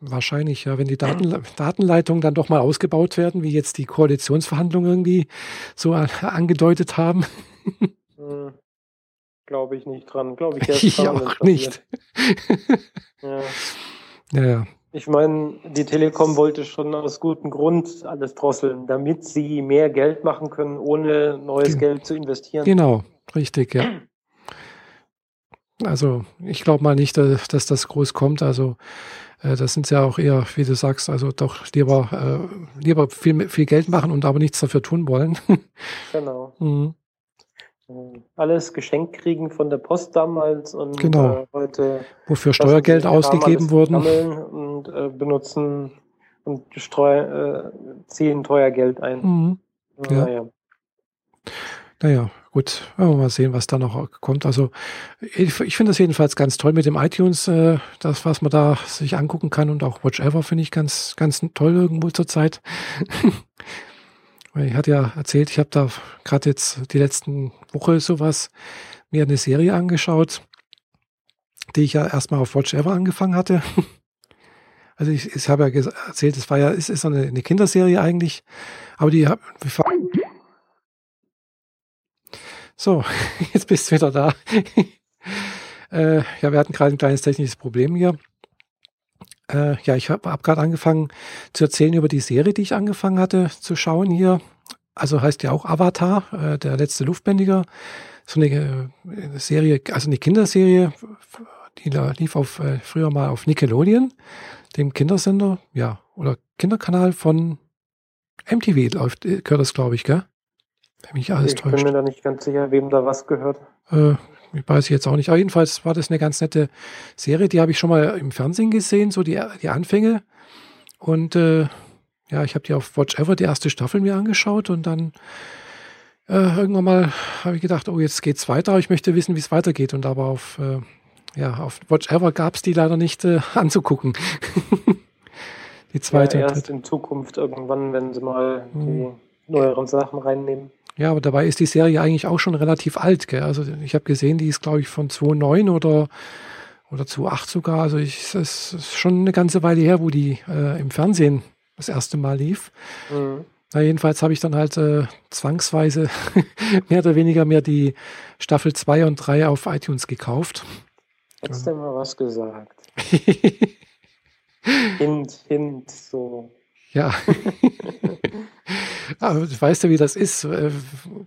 [0.00, 0.78] Wahrscheinlich, ja.
[0.78, 5.26] Wenn die Daten, Datenleitungen dann doch mal ausgebaut werden, wie jetzt die Koalitionsverhandlungen irgendwie
[5.74, 7.24] so angedeutet haben.
[8.16, 8.52] Mhm.
[9.46, 10.36] Glaube ich nicht dran.
[10.36, 11.84] Glaube ich erst dran, ich auch nicht.
[13.22, 13.40] ja.
[14.32, 14.66] ja, ja.
[14.92, 20.24] Ich meine, die Telekom wollte schon aus gutem Grund alles drosseln, damit sie mehr Geld
[20.24, 22.64] machen können, ohne neues Ge Geld zu investieren.
[22.64, 23.84] Genau, richtig, ja.
[25.84, 28.42] Also ich glaube mal nicht, dass das groß kommt.
[28.42, 28.76] Also
[29.42, 33.48] äh, das sind ja auch eher, wie du sagst, also doch lieber, äh, lieber viel,
[33.48, 35.38] viel Geld machen und aber nichts dafür tun wollen.
[36.12, 36.52] Genau.
[36.58, 36.94] mhm
[38.36, 41.42] alles geschenkt kriegen von der Post damals und genau.
[41.42, 45.92] äh, heute wofür Steuergeld ausgegeben wurden und äh, benutzen
[46.44, 47.70] und streu, äh,
[48.06, 49.20] ziehen teuer Geld ein.
[49.22, 49.58] Mhm.
[50.08, 50.24] Ja.
[50.24, 50.48] Naja.
[52.02, 54.46] naja, gut, wir mal sehen, was da noch kommt.
[54.46, 54.70] Also
[55.20, 58.78] ich, ich finde das jedenfalls ganz toll mit dem iTunes, äh, das, was man da
[58.86, 62.62] sich angucken kann und auch Watch Ever finde ich ganz, ganz toll irgendwo zurzeit.
[64.56, 65.88] Ich hatte ja erzählt, ich habe da
[66.24, 68.50] gerade jetzt die letzten Woche sowas
[69.10, 70.42] mir eine Serie angeschaut,
[71.76, 73.62] die ich ja erstmal auf Watch Ever angefangen hatte.
[74.96, 78.44] Also ich, ich habe ja erzählt, es war ja, es ist eine, eine Kinderserie eigentlich,
[78.98, 79.26] aber die
[82.80, 83.04] so,
[83.52, 84.34] jetzt bist du wieder da.
[85.92, 88.16] äh, ja, wir hatten gerade ein kleines technisches Problem hier.
[89.52, 91.08] Äh, ja, ich habe hab gerade angefangen
[91.52, 94.40] zu erzählen über die Serie, die ich angefangen hatte zu schauen hier.
[94.94, 97.64] Also heißt ja auch Avatar, äh, der letzte Luftbändiger.
[98.26, 100.92] So eine äh, Serie, also eine Kinderserie,
[101.78, 104.12] die lief auf, äh, früher mal auf Nickelodeon,
[104.76, 107.58] dem Kindersender, ja, oder Kinderkanal von
[108.50, 110.24] MTV läuft, äh, gehört das, glaube ich, gell?
[111.02, 111.76] Wenn mich alles ich täuscht.
[111.76, 113.60] Ich bin mir da nicht ganz sicher, wem da was gehört.
[113.90, 114.14] Äh,
[114.52, 115.28] ich weiß jetzt auch nicht.
[115.28, 116.68] Aber jedenfalls war das eine ganz nette
[117.16, 117.48] Serie.
[117.48, 120.22] Die habe ich schon mal im Fernsehen gesehen, so die, die Anfänge.
[120.98, 121.68] Und äh,
[122.30, 125.12] ja, ich habe die auf Watch Ever, die erste Staffel mir angeschaut und dann
[126.28, 127.12] äh, irgendwann mal
[127.44, 128.78] habe ich gedacht, oh, jetzt geht's weiter.
[128.78, 129.94] Ich möchte wissen, wie es weitergeht.
[129.94, 130.78] Und aber auf, äh,
[131.38, 134.12] ja, auf Watch Ever gab es die leider nicht äh, anzugucken.
[135.92, 136.38] die zweite.
[136.38, 138.86] Ja, erst in Zukunft irgendwann, wenn sie mal hm.
[138.86, 140.70] die neueren Sachen reinnehmen.
[140.96, 143.26] Ja, aber dabei ist die Serie eigentlich auch schon relativ alt.
[143.26, 143.42] Gell?
[143.42, 146.08] Also ich habe gesehen, die ist, glaube ich, von 2009 oder,
[146.92, 147.80] oder 2008 sogar.
[147.80, 151.42] Also es ist schon eine ganze Weile her, wo die äh, im Fernsehen
[151.80, 152.72] das erste Mal lief.
[153.10, 153.44] Mhm.
[153.72, 156.10] Na, jedenfalls habe ich dann halt äh, zwangsweise
[156.88, 157.94] mehr oder weniger mir die
[158.38, 160.64] Staffel 2 und 3 auf iTunes gekauft.
[161.40, 162.82] Hättest du mal was gesagt?
[164.98, 166.50] hint, hint, so.
[166.92, 167.14] Ja.
[169.20, 170.44] Aber du weißt ja, wie das ist.
[170.44, 170.70] Äh,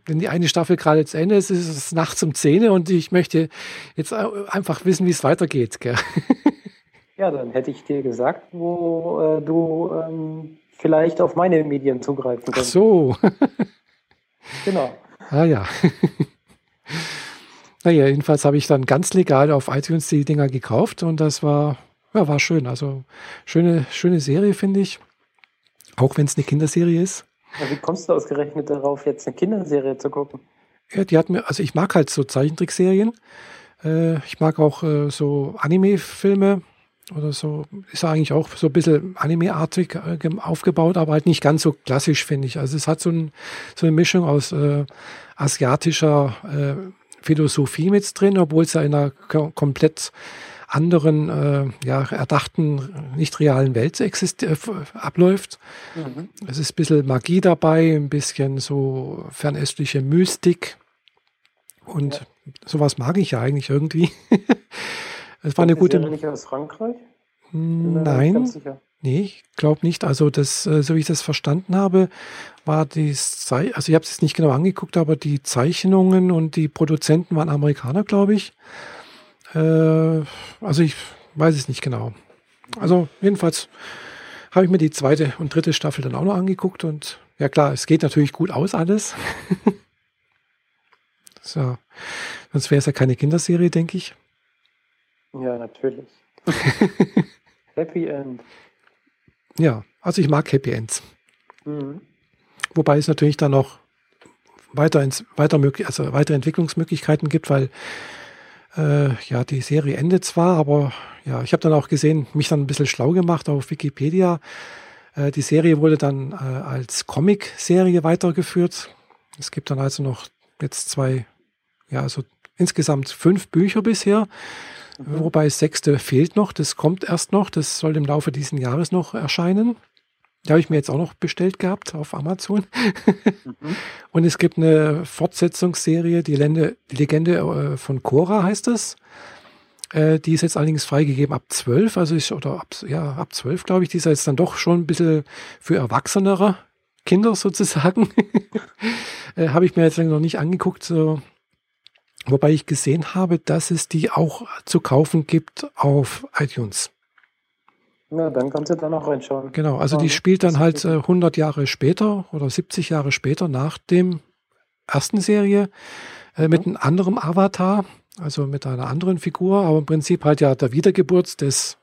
[0.05, 3.11] wenn die eine Staffel gerade zu Ende ist, ist es nachts um 10 und ich
[3.11, 3.49] möchte
[3.95, 5.79] jetzt einfach wissen, wie es weitergeht.
[5.79, 5.95] Gell?
[7.15, 12.45] Ja, dann hätte ich dir gesagt, wo äh, du ähm, vielleicht auf meine Medien zugreifen
[12.45, 12.59] kannst.
[12.59, 13.15] Ach so.
[14.65, 14.95] genau.
[15.29, 15.65] Ah ja.
[17.83, 21.77] naja, jedenfalls habe ich dann ganz legal auf iTunes die Dinger gekauft und das war,
[22.15, 22.65] ja, war schön.
[22.65, 23.03] Also
[23.45, 24.99] schöne, schöne Serie, finde ich.
[25.95, 27.25] Auch wenn es eine Kinderserie ist.
[27.59, 30.39] Ja, wie kommst du ausgerechnet darauf, jetzt eine Kinderserie zu gucken?
[30.91, 33.11] Ja, die hat mir, also ich mag halt so Zeichentrickserien.
[33.83, 36.63] Äh, ich mag auch äh, so Anime-Filme
[37.15, 37.65] oder so.
[37.91, 42.25] Ist eigentlich auch so ein bisschen Anime-artig äh, aufgebaut, aber halt nicht ganz so klassisch,
[42.25, 42.59] finde ich.
[42.59, 43.31] Also es hat so, ein,
[43.75, 44.85] so eine Mischung aus äh,
[45.35, 50.11] asiatischer äh, Philosophie mit drin, obwohl es ja in einer komplett
[50.67, 54.55] anderen, äh, ja, erdachten, nicht realen Welt äh,
[54.93, 55.59] abläuft.
[55.95, 56.29] Mhm.
[56.47, 60.77] Es ist ein bisschen Magie dabei, ein bisschen so fernöstliche Mystik.
[61.85, 62.21] Und ja.
[62.65, 64.11] sowas mag ich ja eigentlich irgendwie.
[65.43, 65.99] es war eine gute.
[65.99, 66.95] nicht aus Frankreich?
[67.51, 68.49] Nein.
[69.01, 70.05] Nee, ich glaube nicht.
[70.05, 72.09] Also das, äh, so wie ich das verstanden habe,
[72.63, 77.35] war die also ich habe es nicht genau angeguckt, aber die Zeichnungen und die Produzenten
[77.35, 78.53] waren Amerikaner, glaube ich.
[79.53, 80.21] Äh,
[80.61, 80.95] also ich
[81.35, 82.13] weiß es nicht genau.
[82.79, 83.67] Also jedenfalls
[84.51, 87.73] habe ich mir die zweite und dritte Staffel dann auch noch angeguckt und ja klar,
[87.73, 89.15] es geht natürlich gut aus alles.
[91.41, 91.77] so.
[92.53, 94.15] Sonst wäre es ja keine Kinderserie, denke ich.
[95.33, 96.07] Ja, natürlich.
[97.75, 98.41] Happy End.
[99.57, 101.01] Ja, also ich mag Happy Ends.
[101.65, 102.01] Mhm.
[102.75, 103.79] Wobei es natürlich dann noch
[104.73, 107.69] weiter, ins, weiter, also weitere Entwicklungsmöglichkeiten gibt, weil
[108.75, 110.91] äh, ja, die Serie endet zwar, aber
[111.25, 114.39] ja, ich habe dann auch gesehen, mich dann ein bisschen schlau gemacht auf Wikipedia.
[115.15, 118.89] Äh, die Serie wurde dann äh, als Comic-Serie weitergeführt.
[119.39, 120.27] Es gibt dann also noch
[120.61, 121.25] jetzt zwei,
[121.89, 122.23] ja, also
[122.57, 124.27] insgesamt fünf Bücher bisher,
[124.97, 125.19] mhm.
[125.19, 126.53] wobei das sechste fehlt noch.
[126.53, 127.49] Das kommt erst noch.
[127.49, 129.75] Das soll im Laufe dieses Jahres noch erscheinen.
[130.45, 132.65] Die habe ich mir jetzt auch noch bestellt gehabt auf Amazon.
[133.45, 133.75] mhm.
[134.11, 138.97] Und es gibt eine Fortsetzungsserie, die Legende, die Legende äh, von Cora heißt es.
[139.93, 143.63] Äh, die ist jetzt allerdings freigegeben ab 12, also ist, oder ab, ja, ab 12,
[143.63, 143.89] glaube ich.
[143.89, 145.23] Die ist jetzt dann doch schon ein bisschen
[145.61, 146.57] für erwachsenere
[147.05, 148.09] Kinder sozusagen.
[149.35, 150.83] äh, habe ich mir jetzt noch nicht angeguckt.
[150.83, 151.21] So.
[152.25, 156.91] Wobei ich gesehen habe, dass es die auch zu kaufen gibt auf iTunes.
[158.09, 159.51] Ja, dann kannst du da noch reinschauen.
[159.51, 163.77] Genau, also die spielt dann halt äh, 100 Jahre später oder 70 Jahre später nach
[163.77, 164.19] dem
[164.87, 165.69] ersten Serie
[166.37, 167.85] äh, mit einem anderen Avatar,
[168.19, 171.77] also mit einer anderen Figur, aber im Prinzip halt ja der Wiedergeburt des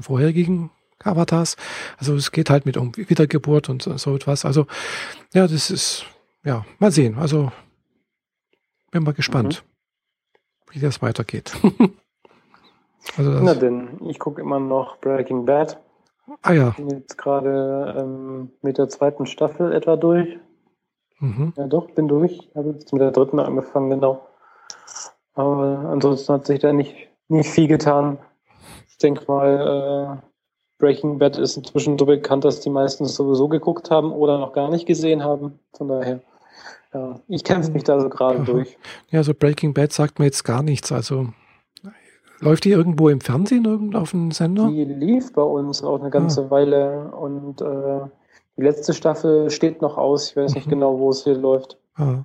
[0.00, 0.70] vorherigen
[1.02, 1.56] Avatars.
[1.98, 4.44] Also es geht halt mit um Wiedergeburt und so etwas.
[4.46, 4.66] Also
[5.34, 6.06] ja, das ist,
[6.42, 7.18] ja, mal sehen.
[7.18, 7.52] Also
[8.94, 10.74] bin mal gespannt, mhm.
[10.74, 11.54] wie das weitergeht.
[13.18, 15.78] Also Na denn, ich gucke immer noch Breaking Bad.
[16.40, 16.70] Ah ja.
[16.70, 20.38] Bin jetzt gerade ähm, mit der zweiten Staffel etwa durch.
[21.18, 21.52] Mhm.
[21.54, 22.50] Ja doch, bin durch.
[22.54, 24.26] Habe jetzt mit der dritten angefangen, genau.
[25.34, 26.96] Aber ansonsten hat sich da nicht,
[27.28, 28.18] nicht viel getan.
[28.88, 30.26] Ich denke mal, äh,
[30.78, 34.54] Breaking Bad ist inzwischen so bekannt, dass die meisten es sowieso geguckt haben oder noch
[34.54, 35.58] gar nicht gesehen haben.
[35.76, 36.22] Von daher,
[36.94, 38.78] ja, ich kämpfe mich da so gerade durch.
[39.10, 40.92] Ja, so Breaking Bad sagt mir jetzt gar nichts.
[40.92, 41.28] Also
[42.40, 44.68] läuft die irgendwo im Fernsehen, irgend auf einem Sender?
[44.68, 46.50] Die lief bei uns auch eine ganze ah.
[46.50, 48.00] Weile und äh,
[48.56, 50.30] die letzte Staffel steht noch aus.
[50.30, 50.70] Ich weiß nicht mhm.
[50.70, 51.78] genau, wo es hier läuft.
[51.96, 52.24] Ah.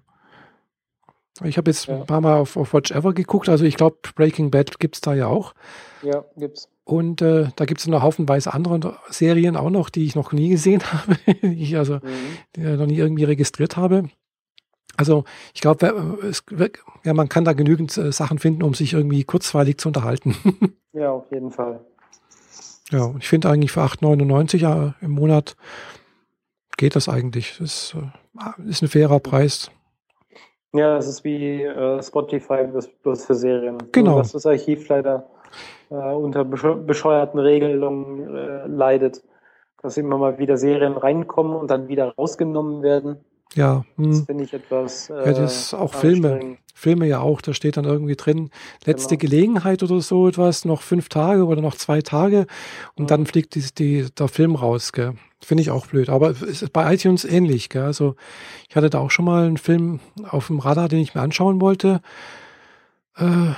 [1.43, 1.95] Ich habe jetzt ja.
[1.95, 3.49] ein paar Mal auf, auf Watch Ever geguckt.
[3.49, 5.53] Also ich glaube, Breaking Bad gibt es da ja auch.
[6.03, 6.69] Ja, gibt's.
[6.83, 10.49] Und äh, da gibt es noch haufenweise andere Serien auch noch, die ich noch nie
[10.49, 11.99] gesehen habe, die ich also
[12.57, 12.77] mhm.
[12.77, 14.09] noch nie irgendwie registriert habe.
[14.99, 16.11] Also ich glaube,
[17.05, 20.35] ja, man kann da genügend äh, Sachen finden, um sich irgendwie kurzweilig zu unterhalten.
[20.91, 21.79] ja, auf jeden Fall.
[22.91, 25.55] Ja, ich finde eigentlich für 8,99 im Monat
[26.75, 27.57] geht das eigentlich.
[27.59, 29.71] Das ist, äh, ist ein fairer Preis.
[30.73, 32.67] Ja, es ist wie äh, Spotify
[33.01, 33.77] bloß für Serien.
[33.93, 34.11] Genau.
[34.11, 35.29] Nur, dass das Archiv leider
[35.91, 39.23] äh, unter bescheuerten Regelungen äh, leidet.
[39.81, 43.23] Dass immer mal wieder Serien reinkommen und dann wieder rausgenommen werden.
[43.55, 44.11] Ja, hm.
[44.11, 45.09] das finde ich etwas.
[45.09, 46.57] Äh, ja, das ist auch Filme.
[46.79, 48.51] Filme ja auch, da steht dann irgendwie drin,
[48.85, 49.29] letzte genau.
[49.29, 52.47] Gelegenheit oder so etwas, noch fünf Tage oder noch zwei Tage
[52.95, 53.07] und mhm.
[53.07, 54.93] dann fliegt die, die, der Film raus.
[54.93, 55.15] Gell.
[55.41, 56.09] Finde ich auch blöd.
[56.09, 57.67] Aber es ist bei iTunes ähnlich.
[57.69, 57.83] Gell?
[57.83, 58.15] Also
[58.69, 61.59] ich hatte da auch schon mal einen Film auf dem Radar, den ich mir anschauen
[61.59, 62.01] wollte.
[63.17, 63.51] Äh,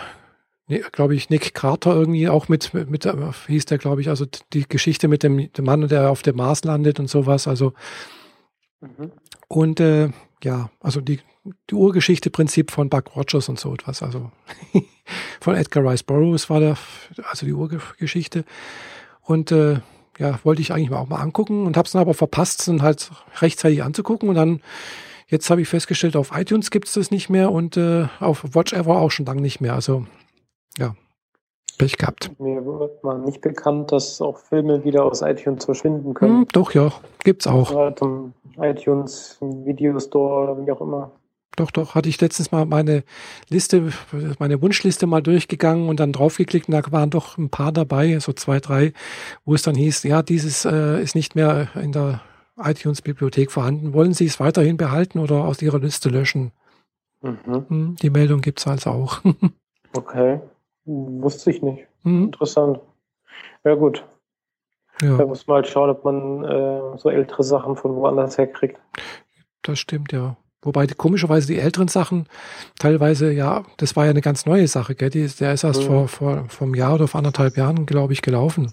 [0.67, 3.07] nee, glaube ich, Nick Carter irgendwie auch mit, mit, mit
[3.47, 6.63] hieß der, glaube ich, also die Geschichte mit dem, dem Mann, der auf dem Mars
[6.63, 7.47] landet und sowas.
[7.47, 7.73] Also
[8.79, 9.11] mhm.
[9.51, 10.11] Und äh,
[10.43, 11.19] ja, also die,
[11.69, 14.01] die Urgeschichte-Prinzip von Buck Rogers und so etwas.
[14.01, 14.31] Also
[15.41, 16.77] von Edgar Rice Burroughs war der,
[17.29, 18.45] also die Urgeschichte.
[19.19, 19.81] Und äh,
[20.17, 23.11] ja, wollte ich eigentlich auch mal angucken und habe es dann aber verpasst, dann halt
[23.41, 24.29] rechtzeitig anzugucken.
[24.29, 24.61] Und dann,
[25.27, 28.71] jetzt habe ich festgestellt, auf iTunes gibt es das nicht mehr und äh, auf Watch
[28.71, 29.73] Ever auch schon lange nicht mehr.
[29.73, 30.05] Also
[30.77, 30.95] ja,
[31.81, 32.31] Pech gehabt.
[32.39, 36.39] Mir wird mal nicht bekannt, dass auch Filme wieder aus iTunes verschwinden können.
[36.39, 36.91] Hm, doch, ja,
[37.23, 37.71] gibt's auch.
[37.71, 41.11] Ja, zum iTunes Video Store oder wie auch immer.
[41.57, 43.03] Doch, doch, hatte ich letztens mal meine
[43.49, 43.91] Liste,
[44.39, 48.31] meine Wunschliste mal durchgegangen und dann draufgeklickt und da waren doch ein paar dabei, so
[48.31, 48.93] zwei, drei,
[49.43, 52.21] wo es dann hieß, ja, dieses äh, ist nicht mehr in der
[52.57, 53.93] iTunes-Bibliothek vorhanden.
[53.93, 56.51] Wollen Sie es weiterhin behalten oder aus Ihrer Liste löschen?
[57.21, 57.65] Mhm.
[57.67, 59.21] Hm, die Meldung gibt es also auch.
[59.93, 60.39] okay,
[60.85, 61.87] wusste ich nicht.
[62.03, 62.25] Mhm.
[62.25, 62.79] Interessant.
[63.63, 64.03] Ja gut.
[65.01, 65.17] Ja.
[65.17, 68.79] Da muss man halt schauen, ob man äh, so ältere Sachen von woanders herkriegt.
[69.63, 70.37] Das stimmt, ja.
[70.63, 72.27] Wobei die, komischerweise die älteren Sachen
[72.77, 75.09] teilweise, ja, das war ja eine ganz neue Sache, gell?
[75.09, 75.85] Die, der ist erst mhm.
[75.85, 78.71] vor, vor, vor einem Jahr oder vor anderthalb Jahren, glaube ich, gelaufen.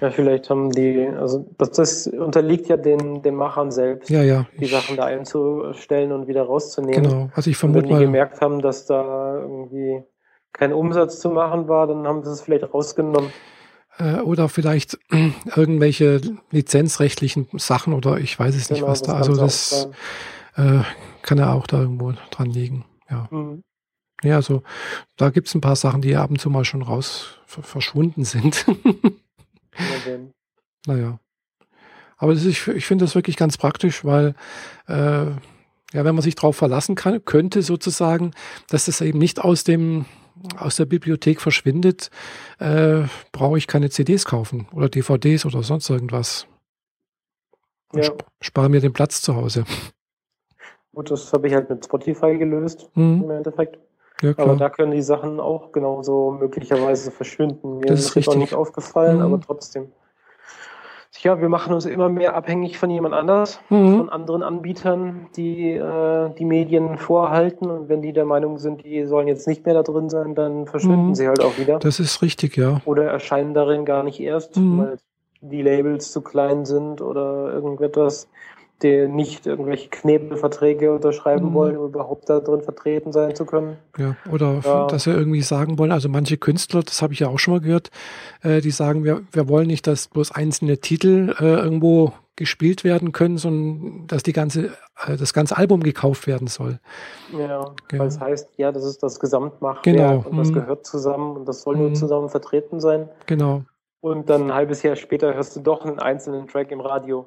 [0.00, 4.46] Ja, vielleicht haben die, also das, das unterliegt ja den, den Machern selbst, ja, ja,
[4.60, 7.02] die Sachen da einzustellen und wieder rauszunehmen.
[7.02, 10.02] Genau, also ich vermute und wenn die gemerkt haben, dass da irgendwie
[10.56, 13.30] kein Umsatz zu machen war, dann haben sie es vielleicht rausgenommen.
[13.98, 14.98] Äh, oder vielleicht
[15.56, 19.14] irgendwelche lizenzrechtlichen Sachen oder ich weiß es nicht, genau, was da.
[19.14, 19.88] Also das
[20.56, 20.80] äh,
[21.22, 22.84] kann ja auch da irgendwo dran liegen.
[23.10, 23.28] Ja.
[23.30, 23.62] Mhm.
[24.22, 24.62] Ja, also
[25.16, 28.64] da gibt es ein paar Sachen, die ab und zu mal schon raus verschwunden sind.
[30.86, 31.18] naja.
[32.16, 34.34] Aber ist, ich, ich finde das wirklich ganz praktisch, weil
[34.88, 35.26] äh,
[35.92, 38.32] ja, wenn man sich darauf verlassen kann, könnte sozusagen,
[38.68, 40.06] dass das eben nicht aus dem
[40.58, 42.10] aus der Bibliothek verschwindet,
[42.58, 46.46] äh, brauche ich keine CDs kaufen oder DVDs oder sonst irgendwas.
[47.94, 48.02] Ja.
[48.02, 49.64] Sp spare mir den Platz zu Hause.
[50.94, 53.24] Gut, das habe ich halt mit Spotify gelöst mhm.
[53.24, 53.78] im Endeffekt.
[54.22, 57.78] Ja, aber da können die Sachen auch genauso möglicherweise verschwinden.
[57.78, 59.22] Mir das ist, ist auch nicht aufgefallen, mhm.
[59.22, 59.92] aber trotzdem.
[61.26, 63.96] Ja, wir machen uns immer mehr abhängig von jemand anders, mhm.
[63.96, 67.68] von anderen Anbietern, die äh, die Medien vorhalten.
[67.68, 70.68] Und wenn die der Meinung sind, die sollen jetzt nicht mehr da drin sein, dann
[70.68, 71.14] verschwinden mhm.
[71.16, 71.80] sie halt auch wieder.
[71.80, 72.80] Das ist richtig, ja.
[72.84, 74.78] Oder erscheinen darin gar nicht erst, mhm.
[74.78, 74.98] weil
[75.40, 78.28] die Labels zu klein sind oder irgendetwas
[78.82, 81.54] die nicht irgendwelche Knebelverträge unterschreiben mhm.
[81.54, 83.78] wollen, um überhaupt da drin vertreten sein zu können.
[83.96, 84.86] Ja, oder ja.
[84.86, 87.60] dass sie irgendwie sagen wollen, also manche Künstler, das habe ich ja auch schon mal
[87.60, 87.90] gehört,
[88.42, 93.12] äh, die sagen, wir, wir wollen nicht, dass bloß einzelne Titel äh, irgendwo gespielt werden
[93.12, 94.66] können, sondern dass die ganze,
[95.06, 96.78] äh, das ganze Album gekauft werden soll.
[97.32, 100.24] Ja, ja, weil es heißt, ja, das ist das Gesamtmachwerk genau.
[100.28, 100.54] und das mhm.
[100.54, 101.94] gehört zusammen und das soll nur mhm.
[101.94, 103.08] zusammen vertreten sein.
[103.24, 103.62] Genau.
[104.00, 107.26] Und dann ein halbes Jahr später hörst du doch einen einzelnen Track im Radio.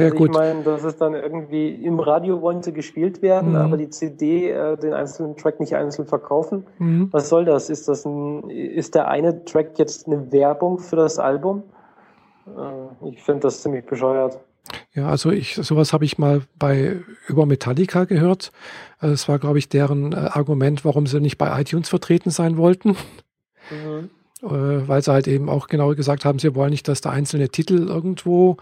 [0.00, 0.30] Ja, also gut.
[0.30, 3.56] Ich meine, das ist dann irgendwie im Radio wollen sie gespielt werden, mhm.
[3.56, 6.66] aber die CD, äh, den einzelnen Track nicht einzeln verkaufen.
[6.78, 7.08] Mhm.
[7.12, 7.70] Was soll das?
[7.70, 11.62] Ist das ein, ist der eine Track jetzt eine Werbung für das Album?
[12.46, 14.38] Äh, ich finde das ziemlich bescheuert.
[14.92, 18.52] Ja, also ich, sowas habe ich mal bei über Metallica gehört.
[18.98, 22.56] Es also war, glaube ich, deren äh, Argument, warum sie nicht bei iTunes vertreten sein
[22.56, 22.90] wollten.
[23.70, 24.10] Mhm.
[24.42, 27.50] Äh, weil sie halt eben auch genau gesagt haben, sie wollen nicht, dass da einzelne
[27.50, 28.56] Titel irgendwo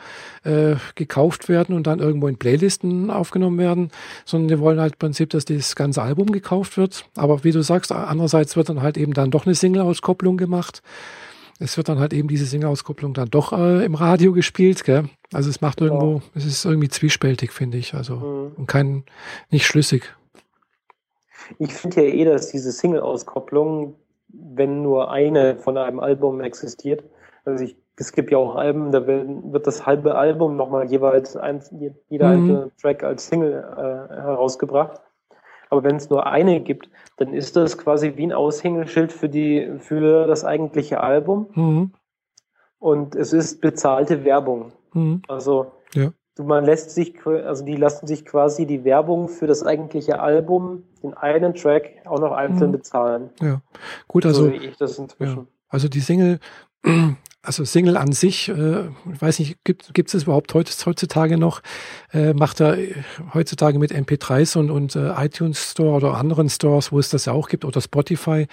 [0.45, 3.91] äh, gekauft werden und dann irgendwo in Playlisten aufgenommen werden,
[4.25, 7.05] sondern die wollen halt im Prinzip, dass das ganze Album gekauft wird.
[7.17, 10.83] Aber wie du sagst, andererseits wird dann halt eben dann doch eine Single-Auskopplung gemacht.
[11.61, 15.09] Es wird dann halt eben diese Single-Auskopplung dann doch äh, im Radio gespielt, gell?
[15.33, 16.23] Also es macht irgendwo, ja.
[16.35, 17.95] es ist irgendwie zwiespältig, finde ich.
[17.95, 18.53] Also mhm.
[18.57, 19.05] und kein
[19.51, 20.15] nicht schlüssig.
[21.59, 23.95] Ich finde ja eh, dass diese Single-Auskopplung
[24.29, 27.05] wenn nur eine von einem Album existiert.
[27.45, 31.63] Also ich, es gibt ja auch Alben, da wird das halbe Album nochmal jeweils ein,
[32.09, 32.33] jeder mhm.
[32.33, 35.01] einzelne Track als Single äh, herausgebracht.
[35.71, 39.75] Aber wenn es nur eine gibt, dann ist das quasi wie ein Aushängeschild für die
[39.81, 41.49] für das eigentliche Album.
[41.55, 41.93] Mhm.
[42.79, 44.73] Und es ist bezahlte Werbung.
[44.93, 45.23] Mhm.
[45.29, 46.13] Also ja
[46.45, 51.15] man lässt sich, also die lassen sich quasi die Werbung für das eigentliche Album, den
[51.15, 52.77] einen Track, auch noch einzeln mhm.
[52.77, 53.31] bezahlen.
[53.41, 53.61] Ja,
[54.07, 54.45] gut, also.
[54.45, 55.39] So ich das inzwischen.
[55.39, 55.47] Ja.
[55.69, 56.39] Also die Single,
[57.43, 61.61] also Single an sich, äh, ich weiß nicht, gibt, gibt es überhaupt heutzutage noch,
[62.13, 62.79] äh, macht er
[63.35, 67.33] heutzutage mit MP3s und, und äh, iTunes Store oder anderen Stores, wo es das ja
[67.33, 68.47] auch gibt, oder Spotify,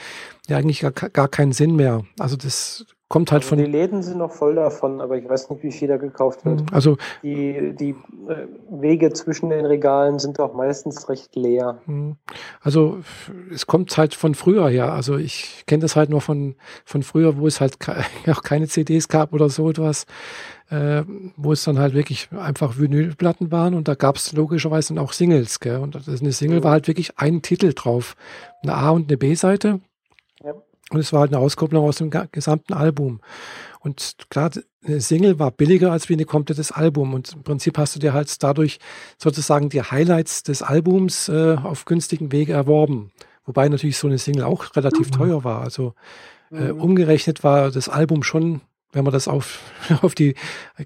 [0.48, 2.04] ja eigentlich gar, gar keinen Sinn mehr.
[2.20, 3.58] Also das kommt halt also von.
[3.60, 6.62] Die Läden sind noch voll davon, aber ich weiß nicht, wie viel da gekauft wird.
[6.62, 6.68] Mhm.
[6.72, 7.92] Also die, die
[8.28, 11.80] äh, Wege zwischen den Regalen sind auch meistens recht leer.
[11.86, 12.16] Mhm.
[12.62, 13.00] Also
[13.54, 14.94] es kommt halt von früher her.
[14.94, 17.78] Also ich kenne das halt nur von, von früher, wo es halt
[18.32, 20.06] auch keine CDs gab oder so etwas.
[20.72, 21.04] Äh,
[21.38, 25.14] wo es dann halt wirklich einfach Vinylplatten waren und da gab es logischerweise dann auch
[25.14, 25.78] Singles, gell?
[25.78, 26.64] Und eine Single mhm.
[26.64, 28.16] war halt wirklich ein Titel drauf.
[28.64, 29.80] Eine A- und eine B-Seite
[30.92, 33.20] und es war halt eine Auskopplung aus dem gesamten Album.
[33.80, 34.52] Und klar,
[34.84, 37.14] eine Single war billiger als wie ein komplettes Album.
[37.14, 38.80] Und im Prinzip hast du dir halt dadurch
[39.18, 43.12] sozusagen die Highlights des Albums äh, auf günstigen Wege erworben.
[43.46, 45.12] Wobei natürlich so eine Single auch relativ mhm.
[45.12, 45.62] teuer war.
[45.62, 45.94] Also
[46.52, 46.82] äh, mhm.
[46.82, 49.60] umgerechnet war das Album schon, wenn man das auf,
[50.02, 50.36] auf die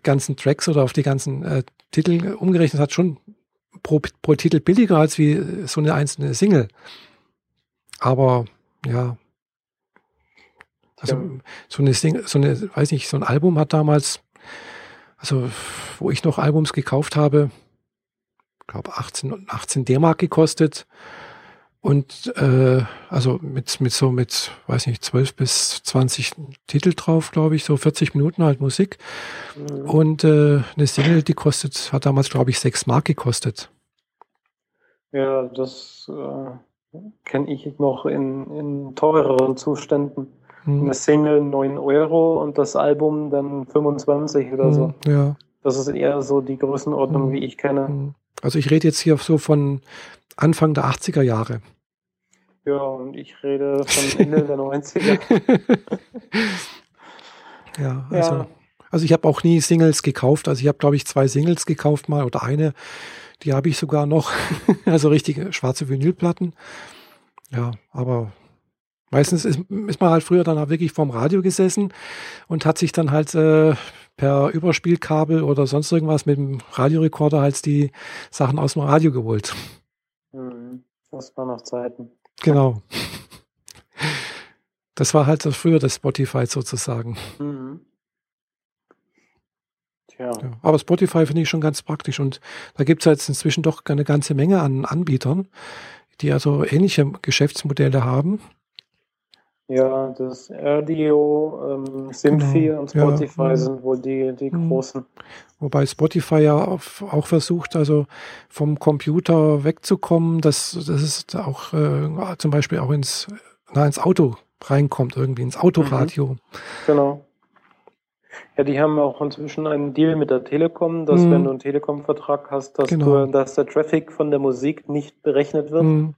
[0.03, 3.17] ganzen Tracks oder auf die ganzen äh, Titel umgerechnet hat, schon
[3.83, 6.67] pro, pro Titel billiger als wie so eine einzelne Single.
[7.99, 8.45] Aber
[8.85, 9.17] ja,
[10.99, 11.21] also ja.
[11.67, 14.21] so eine Sing so eine, weiß nicht, so ein Album hat damals,
[15.17, 15.49] also
[15.99, 17.51] wo ich noch Albums gekauft habe,
[18.67, 20.85] glaube 18, 18 D-Mark gekostet.
[21.81, 26.33] Und äh, also mit, mit so mit, weiß nicht, 12 bis 20
[26.67, 28.97] Titel drauf, glaube ich, so 40 Minuten halt Musik.
[29.55, 29.89] Mhm.
[29.89, 33.71] Und äh, eine Single, die kostet, hat damals, glaube ich, 6 Mark gekostet.
[35.13, 40.27] Ja, das äh, kenne ich noch in, in teureren Zuständen.
[40.69, 40.83] Hm.
[40.83, 44.93] Eine Single 9 Euro und das Album dann 25 oder so.
[45.05, 45.35] Ja.
[45.63, 47.31] Das ist eher so die Größenordnung, hm.
[47.31, 48.13] wie ich kenne.
[48.41, 49.81] Also ich rede jetzt hier so von
[50.37, 51.61] Anfang der 80er Jahre.
[52.65, 55.19] Ja, und ich rede von Ende der 90er.
[57.79, 58.47] ja, also, ja.
[58.91, 60.47] also ich habe auch nie Singles gekauft.
[60.47, 62.73] Also ich habe, glaube ich, zwei Singles gekauft mal oder eine.
[63.43, 64.31] Die habe ich sogar noch.
[64.85, 66.53] also richtige schwarze Vinylplatten.
[67.49, 68.31] Ja, aber
[69.11, 71.93] Meistens ist, ist man halt früher dann auch wirklich vorm Radio gesessen
[72.47, 73.75] und hat sich dann halt äh,
[74.17, 77.91] per Überspielkabel oder sonst irgendwas mit dem Radiorekorder halt die
[78.29, 79.55] Sachen aus dem Radio geholt.
[80.31, 80.83] Mhm.
[81.11, 82.11] Das war noch Zeiten.
[82.41, 82.81] Genau.
[84.93, 87.17] Das war halt früher das Spotify sozusagen.
[87.39, 87.79] Mhm.
[90.07, 90.31] Tja.
[90.31, 92.41] Ja, aber Spotify finde ich schon ganz praktisch und
[92.75, 95.47] da gibt es jetzt inzwischen doch eine ganze Menge an Anbietern,
[96.21, 98.41] die also ähnliche Geschäftsmodelle haben
[99.69, 102.81] ja, das RDO, ähm, Symphi genau.
[102.81, 104.67] und Spotify ja, sind wohl die, die mhm.
[104.67, 105.05] großen.
[105.59, 108.07] Wobei Spotify ja auch versucht, also
[108.49, 113.27] vom Computer wegzukommen, dass das ist auch äh, zum Beispiel auch ins,
[113.71, 116.25] na, ins Auto reinkommt, irgendwie ins Autoradio.
[116.25, 116.39] Mhm.
[116.87, 117.25] Genau.
[118.57, 121.31] Ja, die haben auch inzwischen einen Deal mit der Telekom, dass mhm.
[121.31, 123.25] wenn du einen Telekom-Vertrag hast, dass, genau.
[123.25, 125.83] du, dass der Traffic von der Musik nicht berechnet wird.
[125.83, 126.15] Mhm.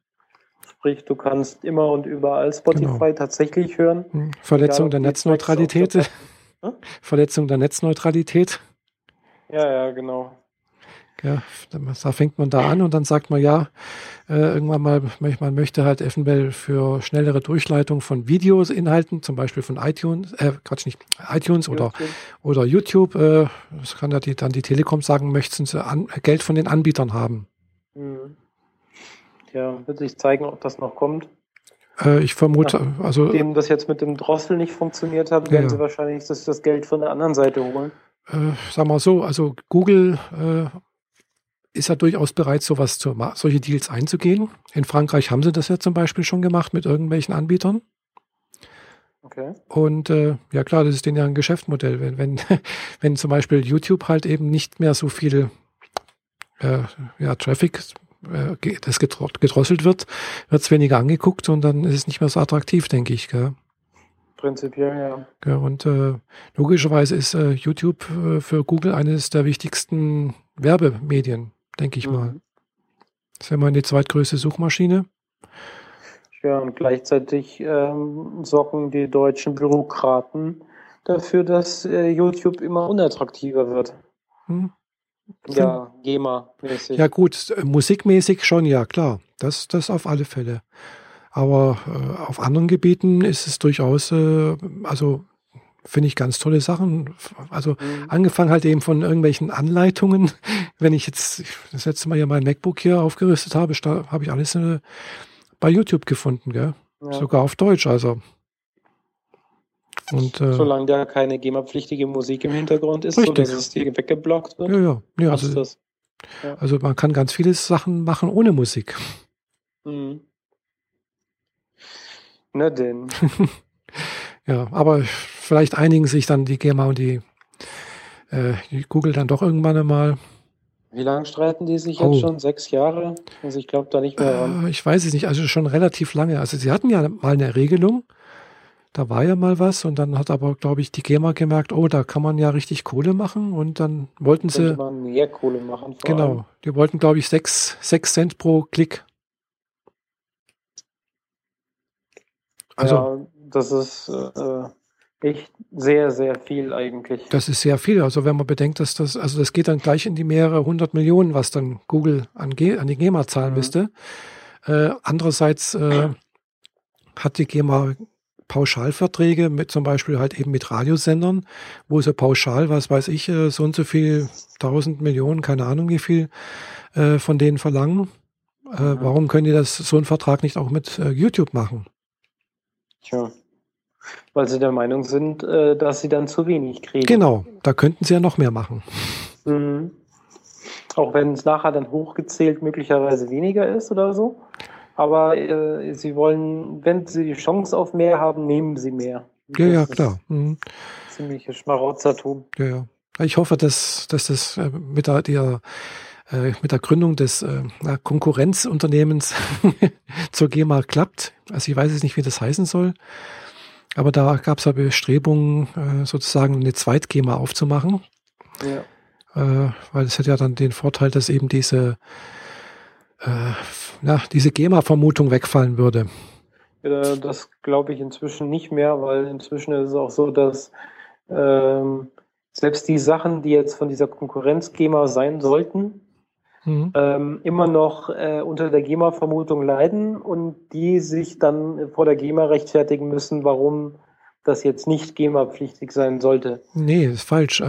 [0.81, 3.11] Sprich, du kannst immer und überall Spotify genau.
[3.13, 4.03] tatsächlich hören.
[4.09, 4.31] Hm.
[4.41, 6.09] Verletzung der Netzneutralität.
[6.63, 6.73] Hm?
[7.03, 8.59] Verletzung der Netzneutralität.
[9.49, 10.35] Ja, ja, genau.
[11.21, 13.69] Ja, da fängt man da an und dann sagt man ja,
[14.27, 19.77] äh, irgendwann mal, man möchte halt eventuell für schnellere Durchleitung von Videosinhalten, zum Beispiel von
[19.77, 20.97] iTunes, äh, Quatsch nicht,
[21.31, 21.93] iTunes YouTube.
[21.93, 21.93] oder,
[22.41, 23.45] oder YouTube, äh,
[23.79, 27.13] das kann ja die, dann die Telekom sagen, möchten sie an, Geld von den Anbietern
[27.13, 27.45] haben.
[27.93, 28.37] Mhm.
[29.53, 31.27] Ja, wird sich zeigen, ob das noch kommt.
[31.99, 33.25] Äh, ich vermute, Nachdem also.
[33.25, 35.69] Nachdem das jetzt mit dem Drossel nicht funktioniert hat, werden ja.
[35.69, 37.91] sie wahrscheinlich das, das, Geld von der anderen Seite holen.
[38.27, 40.77] Äh, sag mal so, also Google äh,
[41.73, 44.49] ist ja durchaus bereit, sowas zu, solche Deals einzugehen.
[44.73, 47.81] In Frankreich haben sie das ja zum Beispiel schon gemacht mit irgendwelchen Anbietern.
[49.23, 49.53] Okay.
[49.69, 51.99] Und äh, ja klar, das ist denen ja ein Geschäftsmodell.
[51.99, 52.39] Wenn, wenn,
[53.01, 55.49] wenn zum Beispiel YouTube halt eben nicht mehr so viel
[56.59, 56.79] äh,
[57.19, 57.79] ja, Traffic,
[58.29, 60.05] äh, das gedrosselt wird,
[60.49, 63.27] wird es weniger angeguckt und dann ist es nicht mehr so attraktiv, denke ich.
[63.27, 63.53] Gell?
[64.37, 65.25] Prinzipiell, ja.
[65.45, 66.15] ja und äh,
[66.55, 72.13] logischerweise ist äh, YouTube äh, für Google eines der wichtigsten Werbemedien, denke ich mhm.
[72.13, 72.35] mal.
[73.37, 75.05] Das ist ja mal die zweitgrößte Suchmaschine.
[76.43, 80.63] Ja, und gleichzeitig ähm, sorgen die deutschen Bürokraten
[81.03, 83.93] dafür, dass äh, YouTube immer unattraktiver wird.
[84.47, 84.71] Hm.
[85.47, 86.97] Ja, GEMA-mäßig.
[86.97, 89.21] Ja, gut, musikmäßig schon, ja, klar.
[89.39, 90.61] Das, das auf alle Fälle.
[91.31, 95.23] Aber äh, auf anderen Gebieten ist es durchaus, äh, also
[95.83, 97.15] finde ich ganz tolle Sachen.
[97.49, 98.05] Also mhm.
[98.09, 100.31] angefangen halt eben von irgendwelchen Anleitungen.
[100.79, 104.55] Wenn ich jetzt das letzte Mal ja mein MacBook hier aufgerüstet habe, habe ich alles
[104.55, 104.79] äh,
[105.59, 106.73] bei YouTube gefunden, gell?
[107.01, 107.13] Ja.
[107.13, 108.21] Sogar auf Deutsch, also.
[110.11, 113.47] Und, äh, Solange da keine GEMA-pflichtige Musik im Hintergrund ist, richtig.
[113.47, 114.69] so dass es dir weggeblockt wird.
[114.69, 115.01] Ja, ja.
[115.19, 115.63] ja, also,
[116.43, 116.55] ja.
[116.55, 118.95] also man kann ganz viele Sachen machen ohne Musik.
[119.83, 120.21] Mhm.
[122.53, 123.07] Na denn.
[124.47, 127.21] ja, aber vielleicht einigen sich dann die GEMA und die,
[128.29, 130.17] äh, die Google dann doch irgendwann einmal.
[130.91, 132.11] Wie lange streiten die sich oh.
[132.11, 132.39] jetzt schon?
[132.39, 133.15] Sechs Jahre?
[133.41, 134.63] Also ich glaube da nicht mehr.
[134.63, 136.39] Äh, ich weiß es nicht, also schon relativ lange.
[136.39, 138.03] Also sie hatten ja mal eine Regelung,
[138.93, 141.87] da war ja mal was und dann hat aber, glaube ich, die GEMA gemerkt, oh,
[141.87, 144.75] da kann man ja richtig Kohle machen und dann wollten sie.
[144.75, 145.95] Man mehr Kohle machen.
[146.03, 146.45] genau, allem.
[146.65, 149.05] die wollten, glaube ich, sechs, sechs Cent pro Klick.
[152.75, 154.63] Also, ja, das ist äh,
[155.21, 157.27] echt sehr, sehr viel eigentlich.
[157.29, 158.01] Das ist sehr viel.
[158.01, 160.93] Also wenn man bedenkt, dass das, also das geht dann gleich in die mehrere hundert
[160.93, 163.57] Millionen, was dann Google an, an die GEMA zahlen mhm.
[163.57, 163.89] müsste.
[164.65, 166.09] Äh, andererseits äh,
[167.17, 167.95] hat die GEMA
[168.51, 171.45] Pauschalverträge mit zum Beispiel halt eben mit Radiosendern,
[171.87, 174.27] wo sie pauschal, was weiß ich, äh, so und so viel,
[174.59, 176.29] tausend Millionen, keine Ahnung wie viel,
[176.93, 178.09] äh, von denen verlangen.
[178.77, 178.97] Äh, mhm.
[179.01, 181.85] Warum können die das so einen Vertrag nicht auch mit äh, YouTube machen?
[183.01, 183.31] Tja.
[184.33, 187.05] Weil sie der Meinung sind, äh, dass sie dann zu wenig kriegen.
[187.05, 188.83] Genau, da könnten sie ja noch mehr machen.
[189.45, 189.91] Mhm.
[190.97, 194.41] Auch wenn es nachher dann hochgezählt möglicherweise weniger ist oder so.
[194.95, 199.25] Aber äh, sie wollen, wenn sie die Chance auf mehr haben, nehmen sie mehr.
[199.57, 200.19] Ja, das ja, klar.
[200.27, 200.57] Mhm.
[201.09, 202.45] Ziemliches Schmarotzertum.
[202.57, 202.87] Ja, ja.
[203.19, 205.61] Ich hoffe, dass, dass das äh, mit der, der
[206.31, 207.63] äh, mit der Gründung des äh,
[208.03, 209.33] Konkurrenzunternehmens
[210.31, 211.33] zur GEMA klappt.
[211.51, 212.93] Also ich weiß jetzt nicht, wie das heißen soll.
[213.95, 218.01] Aber da gab es ja Bestrebungen, äh, sozusagen eine Zweit-GEMA aufzumachen.
[218.63, 218.83] Ja.
[219.35, 221.97] Äh, weil es hat ja dann den Vorteil, dass eben diese,
[224.01, 226.07] na, diese GEMA-Vermutung wegfallen würde.
[226.83, 230.71] Ja, das glaube ich inzwischen nicht mehr, weil inzwischen ist es auch so, dass
[231.29, 232.07] ähm,
[232.53, 236.01] selbst die Sachen, die jetzt von dieser Konkurrenz-GEMA sein sollten,
[236.65, 236.91] mhm.
[236.95, 242.45] ähm, immer noch äh, unter der GEMA-Vermutung leiden und die sich dann vor der GEMA
[242.45, 243.95] rechtfertigen müssen, warum
[244.43, 246.63] das jetzt nicht GEMA-pflichtig sein sollte.
[246.73, 247.61] Nee, ist falsch.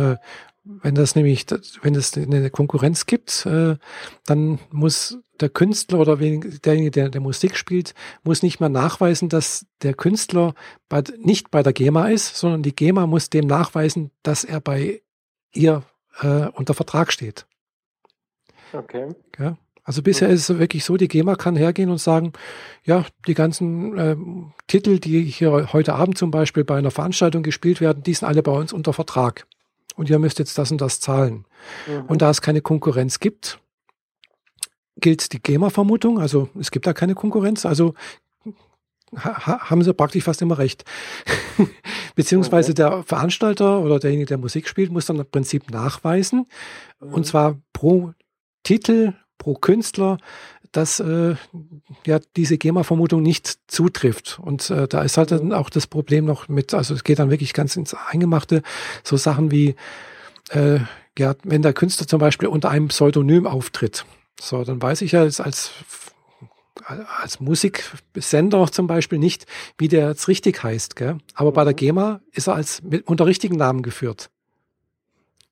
[0.65, 1.47] Wenn das nämlich,
[1.83, 3.77] wenn es eine Konkurrenz gibt, äh,
[4.27, 9.67] dann muss der Künstler oder derjenige, der, der Musik spielt, muss nicht mehr nachweisen, dass
[9.83, 10.55] der Künstler
[10.89, 15.03] bei, nicht bei der GEMA ist, sondern die GEMA muss dem nachweisen, dass er bei
[15.53, 15.83] ihr
[16.21, 17.47] äh, unter Vertrag steht.
[18.73, 19.09] Okay.
[19.39, 20.35] Ja, also bisher mhm.
[20.35, 22.33] ist es wirklich so, die GEMA kann hergehen und sagen,
[22.85, 24.17] ja, die ganzen äh,
[24.69, 28.43] Titel, die hier heute Abend zum Beispiel bei einer Veranstaltung gespielt werden, die sind alle
[28.43, 29.47] bei uns unter Vertrag.
[29.97, 31.45] Und ihr müsst jetzt das und das zahlen.
[31.87, 32.07] Mhm.
[32.07, 33.61] Und da es keine Konkurrenz gibt,
[34.97, 37.95] gilt die GEMA-Vermutung, also es gibt da keine Konkurrenz, also
[39.17, 40.85] ha haben sie praktisch fast immer recht.
[42.15, 42.83] Beziehungsweise okay.
[42.83, 46.47] der Veranstalter oder derjenige, der Musik spielt, muss dann im Prinzip nachweisen,
[47.01, 47.15] mhm.
[47.15, 48.13] und zwar pro
[48.63, 50.19] Titel pro Künstler,
[50.73, 51.37] dass äh,
[52.07, 54.39] ja diese GEMA-Vermutung nicht zutrifft.
[54.43, 57.31] Und äh, da ist halt dann auch das Problem noch mit, also es geht dann
[57.31, 58.63] wirklich ganz ins Eingemachte,
[59.05, 59.77] so Sachen wie,
[60.51, 60.81] äh,
[61.19, 64.05] ja, wenn der Künstler zum Beispiel unter einem Pseudonym auftritt,
[64.41, 65.71] so, dann weiß ich ja jetzt als
[66.87, 69.47] als Musiksender zum Beispiel nicht,
[69.79, 71.19] wie der jetzt richtig heißt, gell?
[71.35, 71.77] aber bei der mhm.
[71.77, 74.31] GEMA ist er als mit, unter richtigen Namen geführt.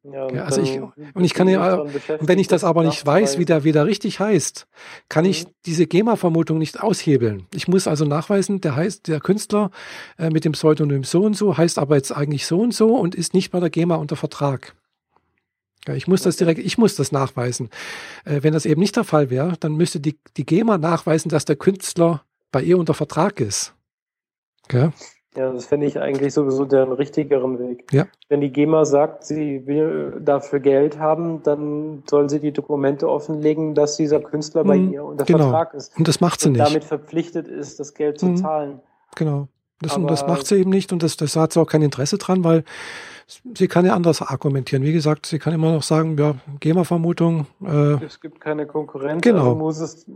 [0.03, 1.85] Ja, ja, also ich, und ich kann ja,
[2.21, 4.67] wenn ich das aber nicht weiß, wie der, wie der richtig heißt,
[5.11, 5.31] kann mhm.
[5.31, 7.47] ich diese GEMA-Vermutung nicht aushebeln.
[7.55, 9.71] Ich muss also nachweisen, der heißt, der Künstler
[10.19, 13.15] äh, mit dem Pseudonym so und so heißt aber jetzt eigentlich so und so und
[13.15, 14.75] ist nicht bei der GEMA unter Vertrag.
[15.87, 17.69] Ja, ich muss das direkt, ich muss das nachweisen.
[18.25, 21.45] Äh, wenn das eben nicht der Fall wäre, dann müsste die, die GEMA nachweisen, dass
[21.45, 23.75] der Künstler bei ihr unter Vertrag ist.
[24.65, 24.91] Okay?
[25.37, 27.85] Ja, das fände ich eigentlich sowieso den richtigeren Weg.
[27.93, 28.07] Ja.
[28.29, 33.75] Wenn die GEMA sagt, sie will dafür Geld haben, dann soll sie die Dokumente offenlegen,
[33.77, 35.39] dass dieser Künstler bei Mhm, ihr unter genau.
[35.51, 36.67] Vertrag ist Und das macht sie und nicht.
[36.67, 38.37] damit verpflichtet ist, das Geld zu Mhm.
[38.39, 38.81] zahlen.
[39.15, 39.47] Genau.
[39.83, 42.19] Das, und das macht sie eben nicht und das, das hat sie auch kein Interesse
[42.19, 42.65] dran, weil
[43.57, 44.83] sie kann ja anders argumentieren.
[44.83, 49.39] Wie gesagt, sie kann immer noch sagen, ja, GEMA-Vermutung, äh, Es gibt keine Konkurrenz, Genau.
[49.39, 50.07] also muss es,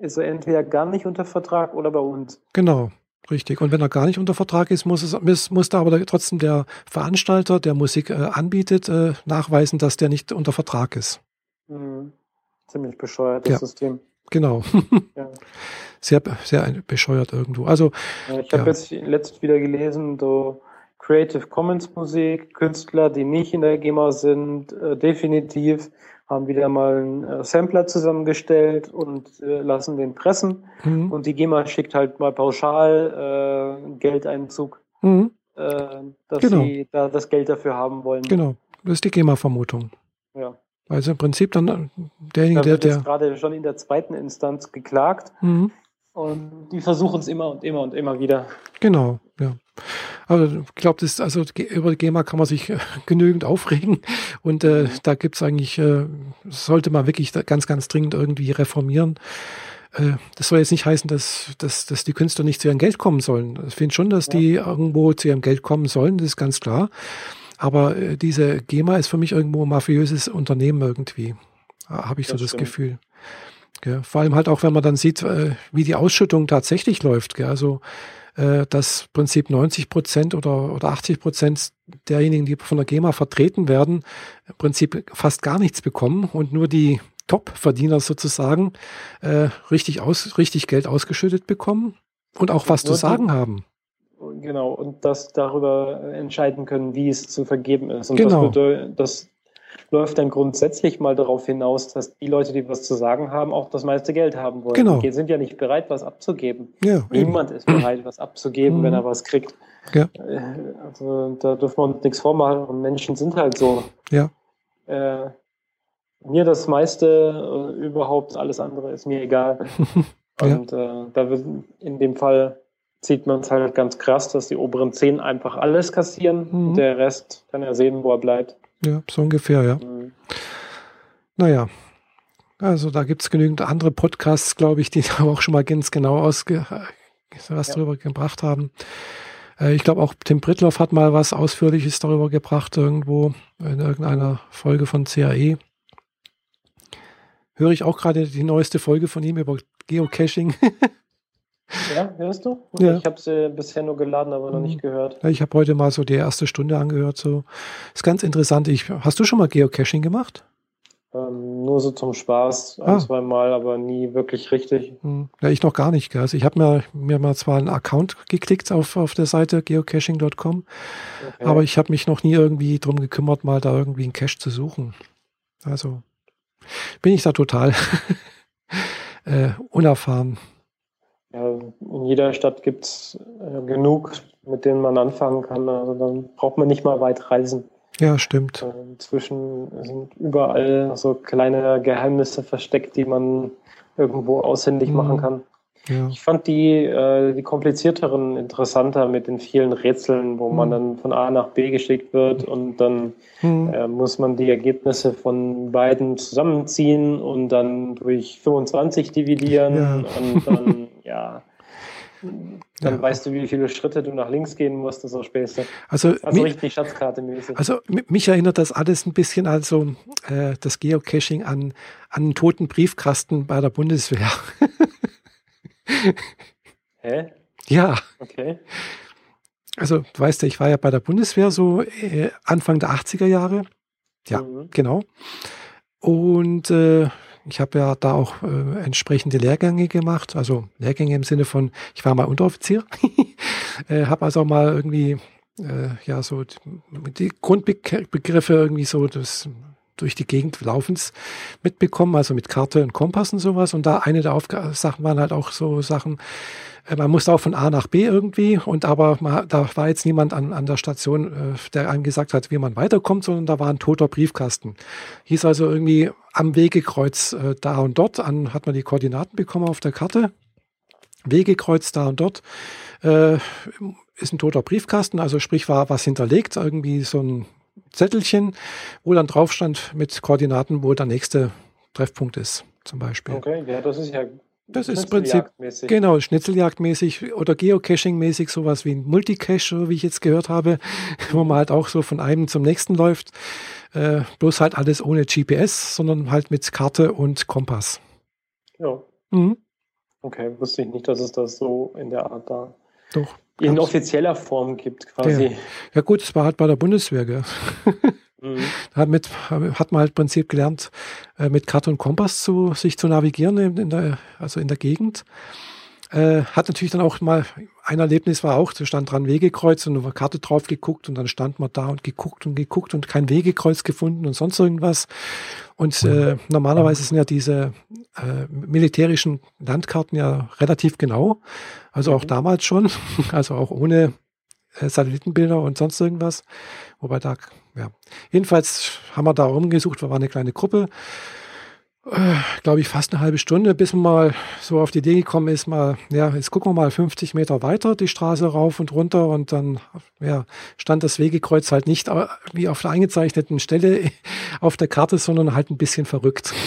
[0.00, 2.40] ist er entweder gar nicht unter Vertrag oder bei uns.
[2.52, 2.90] genau,
[3.30, 3.60] richtig.
[3.60, 6.66] Und wenn er gar nicht unter Vertrag ist, muss, es, muss, da aber trotzdem der
[6.90, 11.20] Veranstalter, der Musik äh, anbietet, äh, nachweisen, dass der nicht unter Vertrag ist.
[11.68, 12.12] Mhm.
[12.68, 13.58] Ziemlich bescheuertes Ja.
[13.58, 14.00] System.
[14.30, 14.62] Genau.
[15.14, 15.30] Ja.
[16.00, 17.64] Sehr, sehr bescheuert irgendwo.
[17.64, 17.90] Also,
[18.28, 18.66] Ich habe Ja.
[18.66, 20.62] jetzt letzt wieder gelesen, so
[20.98, 25.90] Creative Commons Musik, Künstler, die nicht in der GEMA sind, äh, definitiv
[26.28, 30.64] haben wieder mal einen äh, Sampler zusammengestellt und äh, lassen den pressen.
[30.84, 31.12] mhm.
[31.12, 35.30] Und die GEMA schickt halt mal pauschal äh, Geldeinzug, Mhm.
[35.54, 35.66] äh,
[36.28, 36.62] dass Genau.
[36.62, 38.22] sie da das Geld dafür haben wollen.
[38.22, 38.54] genau.
[38.82, 39.90] Das ist die GEMA-Vermutung.
[40.34, 40.54] Ja.
[40.88, 41.88] Also im Prinzip dann äh,
[42.34, 45.70] derjenige, Da der, wird jetzt der, gerade schon in der zweiten Instanz geklagt mhm.
[46.12, 48.46] und die versuchen es immer und immer und immer wieder.
[48.80, 49.18] Genau.
[50.26, 54.00] Also ich glaube, das also über die GEMA kann man sich äh, genügend aufregen
[54.42, 56.06] und äh, da gibt's eigentlich, äh,
[56.48, 59.18] sollte man wirklich ganz, ganz dringend irgendwie reformieren.
[59.92, 62.98] Äh, das soll jetzt nicht heißen, dass, dass, dass die Künstler nicht zu ihrem Geld
[62.98, 63.58] kommen sollen.
[63.68, 64.38] Ich finde schon, dass Ja.
[64.38, 66.90] die irgendwo zu ihrem Geld kommen sollen, das ist ganz klar.
[67.58, 71.34] Aber äh, diese GEMA ist für mich irgendwo ein mafiöses Unternehmen irgendwie.
[71.88, 72.62] Habe ich so Das das stimmt.
[72.64, 72.98] Gefühl.
[73.80, 74.02] Gell?
[74.02, 75.24] Vor allem halt auch, wenn man dann sieht,
[75.70, 77.34] wie die Ausschüttung tatsächlich läuft.
[77.36, 77.46] Gell?
[77.46, 77.80] Also
[78.36, 81.70] äh, dass im Prinzip 90 Prozent oder, oder 80 Prozent
[82.08, 84.02] derjenigen, die von der GEMA vertreten werden,
[84.48, 88.72] im Prinzip fast gar nichts bekommen und nur die Top-Verdiener sozusagen
[89.20, 91.94] äh, richtig, aus, richtig Geld ausgeschüttet bekommen
[92.38, 93.64] und auch was zu Nur die- sagen haben.
[94.40, 98.10] Genau, und das darüber entscheiden können, wie es zu vergeben ist.
[98.10, 98.46] Und Genau.
[98.48, 99.28] das, bedeu- das
[99.90, 103.70] läuft dann grundsätzlich mal darauf hinaus, dass die Leute, die was zu sagen haben, auch
[103.70, 104.74] das meiste Geld haben wollen.
[104.74, 104.98] Genau.
[105.00, 106.74] Die sind ja nicht bereit, was abzugeben.
[106.84, 107.06] Ja, eben.
[107.10, 108.82] Niemand ist bereit, was abzugeben, Mhm.
[108.84, 109.54] wenn er was kriegt.
[109.94, 110.08] Ja.
[110.14, 110.40] Äh,
[110.84, 112.64] Also da dürfen wir uns nichts vormachen.
[112.64, 113.82] Und Menschen sind halt so.
[114.10, 114.30] Ja.
[114.86, 115.30] Äh,
[116.24, 117.06] mir das meiste
[117.78, 119.66] äh, überhaupt, alles andere ist mir egal.
[120.42, 120.54] Ja.
[120.56, 121.46] Und äh, da wird
[121.80, 122.60] in dem Fall
[123.00, 126.48] sieht man es halt ganz krass, dass die oberen zehn einfach alles kassieren.
[126.50, 126.74] Mhm.
[126.74, 128.54] Der Rest kann er sehen, wo er bleibt.
[128.84, 129.74] Ja, so ungefähr, ja.
[129.76, 130.12] Mhm.
[131.36, 131.68] Naja.
[132.58, 136.18] Also da gibt's genügend andere Podcasts, glaube ich, die da auch schon mal ganz genau
[136.18, 136.66] ausge
[137.48, 137.74] was Ja.
[137.74, 138.70] darüber gebracht haben.
[139.60, 144.40] Äh, Ich glaube auch Tim Britloff hat mal was Ausführliches darüber gebracht, irgendwo in irgendeiner
[144.50, 145.58] Folge von CAE.
[147.54, 149.56] Höre ich auch gerade die neueste Folge von ihm über
[149.86, 150.54] Geocaching.
[151.94, 152.58] Ja, hörst du?
[152.78, 152.96] Ja.
[152.96, 154.64] Ich habe sie bisher nur geladen, aber noch Mhm.
[154.66, 155.22] nicht gehört.
[155.24, 157.16] ich habe heute mal so die erste Stunde angehört.
[157.16, 157.44] So
[157.94, 158.68] ist ganz interessant.
[158.68, 160.44] Ich, hast du schon mal Geocaching gemacht?
[161.14, 162.98] Ähm, nur so zum Spaß, ein, Ah.
[162.98, 164.92] zwei Mal, aber nie wirklich richtig.
[165.02, 166.12] Hm, Ja, ich noch gar nicht.
[166.12, 166.20] Gell.
[166.20, 170.64] Also ich habe mir, mir mal zwar einen Account geklickt auf, auf der Seite geocaching.com,
[171.28, 171.44] Okay.
[171.44, 174.50] aber ich habe mich noch nie irgendwie drum gekümmert, mal da irgendwie einen Cache zu
[174.50, 174.94] suchen.
[175.64, 176.02] Also
[177.02, 177.72] bin ich da total
[179.24, 180.36] äh, unerfahren.
[181.36, 181.58] Ja,
[181.94, 184.12] in jeder Stadt gibt's äh, genug,
[184.46, 185.68] mit denen man anfangen kann.
[185.68, 187.64] Also dann braucht man nicht mal weit reisen.
[188.00, 188.62] Ja, stimmt.
[188.62, 193.50] Äh, Inzwischen sind überall so kleine Geheimnisse versteckt, die man
[193.96, 194.96] irgendwo auswendig Mhm.
[194.96, 195.42] machen kann.
[195.88, 200.72] Ja, Ich fand die, äh, die komplizierteren interessanter mit den vielen Rätseln, wo man Mhm.
[200.72, 205.12] dann von A nach B geschickt wird und dann hm, äh, muss man die Ergebnisse
[205.12, 209.94] von beiden zusammenziehen und dann durch 25 dividieren Ja.
[210.18, 210.75] und dann,
[211.06, 211.42] ja,
[212.22, 213.00] dann Ja.
[213.02, 215.66] weißt du, wie viele Schritte du nach links gehen musst und so Späße.
[215.88, 217.56] also, Also mi- richtig Schatzkarte-mäßig.
[217.56, 219.94] also mi- mich erinnert das alles ein bisschen also
[220.28, 221.74] äh, das Geocaching an,
[222.10, 224.30] an einen toten Briefkasten bei der Bundeswehr.
[227.02, 227.32] Hä?
[227.68, 227.94] ja.
[228.18, 228.58] Okay.
[229.76, 233.26] Also, du weißt ja, ich war ja bei der Bundeswehr so äh, Anfang der 80er
[233.26, 233.62] Jahre.
[234.28, 234.70] Ja, Mhm.
[234.70, 235.02] genau.
[236.00, 237.08] Und äh,
[237.48, 240.36] ich habe ja da auch äh, entsprechende Lehrgänge gemacht.
[240.36, 242.84] Also Lehrgänge im Sinne von, ich war mal Unteroffizier.
[243.88, 245.18] äh, habe also mal irgendwie,
[245.58, 246.56] äh, ja, so die,
[247.18, 249.48] die Grundbegriffe irgendwie so das
[249.96, 251.12] durch die Gegend laufens
[251.62, 253.74] mitbekommen, also mit Karte und Kompass und sowas.
[253.74, 256.18] Und da eine der Aufga Sachen waren halt auch so Sachen,
[256.86, 260.06] äh, man musste auch von A nach B irgendwie und aber man, da war jetzt
[260.06, 263.58] niemand an, an der Station, äh, der einem gesagt hat, wie man weiterkommt, sondern da
[263.58, 264.74] war ein toter Briefkasten.
[265.24, 269.68] Hieß also irgendwie am Wegekreuz äh, da und dort, an, hat man die Koordinaten bekommen
[269.68, 270.32] auf der Karte.
[271.24, 272.42] Wegekreuz da und dort.
[273.02, 273.38] Äh,
[274.18, 277.46] ist ein toter Briefkasten, also sprich war was hinterlegt, irgendwie so ein
[277.96, 278.54] Zettelchen,
[279.04, 281.50] wo dann drauf stand mit Koordinaten, wo der nächste
[281.94, 283.34] Treffpunkt ist, zum Beispiel.
[283.34, 284.24] Okay, ja, das ist ja
[284.68, 285.44] das ist im Prinzip,
[285.86, 290.78] genau, Schnitzeljagdmäßig oder Geocaching-mäßig, sowas wie ein Multicache, wie ich jetzt gehört habe,
[291.30, 293.30] wo man halt auch so von einem zum nächsten läuft.
[293.94, 298.00] Äh, bloß halt alles ohne GPS, sondern halt mit Karte und Kompass.
[298.78, 299.00] Ja.
[299.30, 299.56] Mhm.
[300.22, 302.74] Okay, wusste ich nicht, dass es das so in der Art da
[303.12, 305.44] Doch, in offizieller Form gibt, quasi.
[305.44, 305.50] Ja,
[305.94, 307.42] ja gut, es war halt bei der Bundeswehr, gell?
[308.42, 308.58] Mhm.
[308.94, 310.90] Damit hat man halt im Prinzip gelernt,
[311.38, 315.24] äh, mit Karte und Kompass zu, sich zu navigieren, in der, also in der Gegend.
[316.10, 317.44] Äh, hat natürlich dann auch mal,
[317.84, 321.26] ein Erlebnis war auch, da stand dran Wegekreuz und auf Karte drauf geguckt und dann
[321.26, 325.08] stand man da und geguckt und geguckt und kein Wegekreuz gefunden und sonst irgendwas.
[325.74, 327.72] Und äh, normalerweise sind ja diese
[328.16, 331.40] äh, militärischen Landkarten ja relativ genau,
[331.90, 332.28] also auch mhm.
[332.28, 332.88] damals schon,
[333.32, 334.12] also auch ohne
[334.78, 336.44] äh, Satellitenbilder und sonst irgendwas.
[337.00, 337.34] Wobei da,
[337.74, 337.90] ja.
[338.30, 340.88] Jedenfalls haben wir da rumgesucht, wir waren eine kleine Gruppe.
[342.10, 345.48] Äh, glaube ich, fast eine halbe Stunde, bis man mal so auf die Idee gekommen
[345.48, 349.26] ist, mal, ja, jetzt gucken wir mal 50 Meter weiter die Straße rauf und runter
[349.26, 349.80] und dann,
[350.20, 350.46] ja,
[350.76, 352.08] stand das Wegekreuz halt nicht
[352.52, 354.12] wie auf der eingezeichneten Stelle
[354.60, 356.54] auf der Karte, sondern halt ein bisschen verrückt.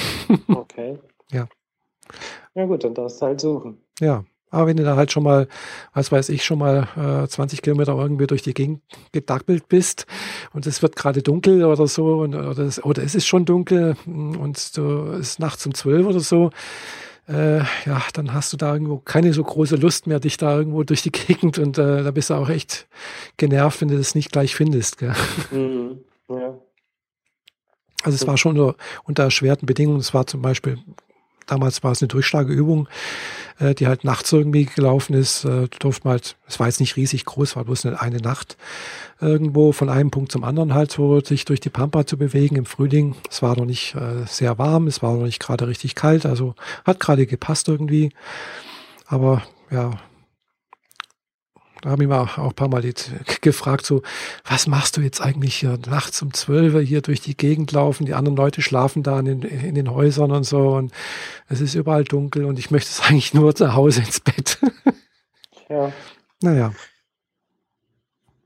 [0.48, 1.00] Okay.
[1.32, 1.48] ja.
[2.54, 3.78] Ja gut, dann darfst du halt suchen.
[4.00, 5.48] Ja, aber wenn du da halt schon mal,
[5.94, 6.88] was weiß ich, schon mal
[7.24, 8.82] äh, 20 Kilometer irgendwie durch die Gegend
[9.12, 10.06] gedackelt bist
[10.54, 13.96] und es wird gerade dunkel oder so und, oder, es, oder es ist schon dunkel
[14.06, 16.50] und du ist nachts um zwölf oder so,
[17.28, 20.84] äh, ja, dann hast du da irgendwo keine so große Lust mehr, dich da irgendwo
[20.84, 22.88] durch die Gegend und äh, da bist du auch echt
[23.38, 24.98] genervt, wenn du das nicht gleich findest.
[24.98, 25.14] Gell?
[25.52, 26.60] Mhm, ja.
[28.04, 30.00] Also es war schon nur unter erschwerten Bedingungen.
[30.00, 30.78] Es war zum Beispiel
[31.50, 32.88] Damals war es eine Durchschlageübung,
[33.60, 35.46] äh, die halt nachts irgendwie gelaufen ist.
[35.46, 38.58] Äh, durfte man halt, es war jetzt nicht riesig groß, war bloß eine, eine Nacht
[39.20, 42.66] irgendwo von einem Punkt zum anderen halt so sich durch die Pampa zu bewegen im
[42.66, 43.16] Frühling.
[43.30, 46.56] Es war noch nicht äh, sehr warm, es war noch nicht gerade richtig kalt, also
[46.86, 48.12] hat gerade gepasst irgendwie.
[49.08, 50.00] Aber ja,
[51.82, 52.84] da habe ich mal auch ein paar Mal
[53.42, 54.02] gefragt, so,
[54.46, 58.06] was machst du jetzt eigentlich hier nachts um zwölf hier durch die Gegend laufen?
[58.06, 60.92] Die anderen Leute schlafen da in den, in den Häusern und so und
[61.48, 64.60] es ist überall dunkel und ich möchte es eigentlich nur zu Hause ins Bett.
[65.70, 65.92] ja.
[66.42, 66.74] Naja.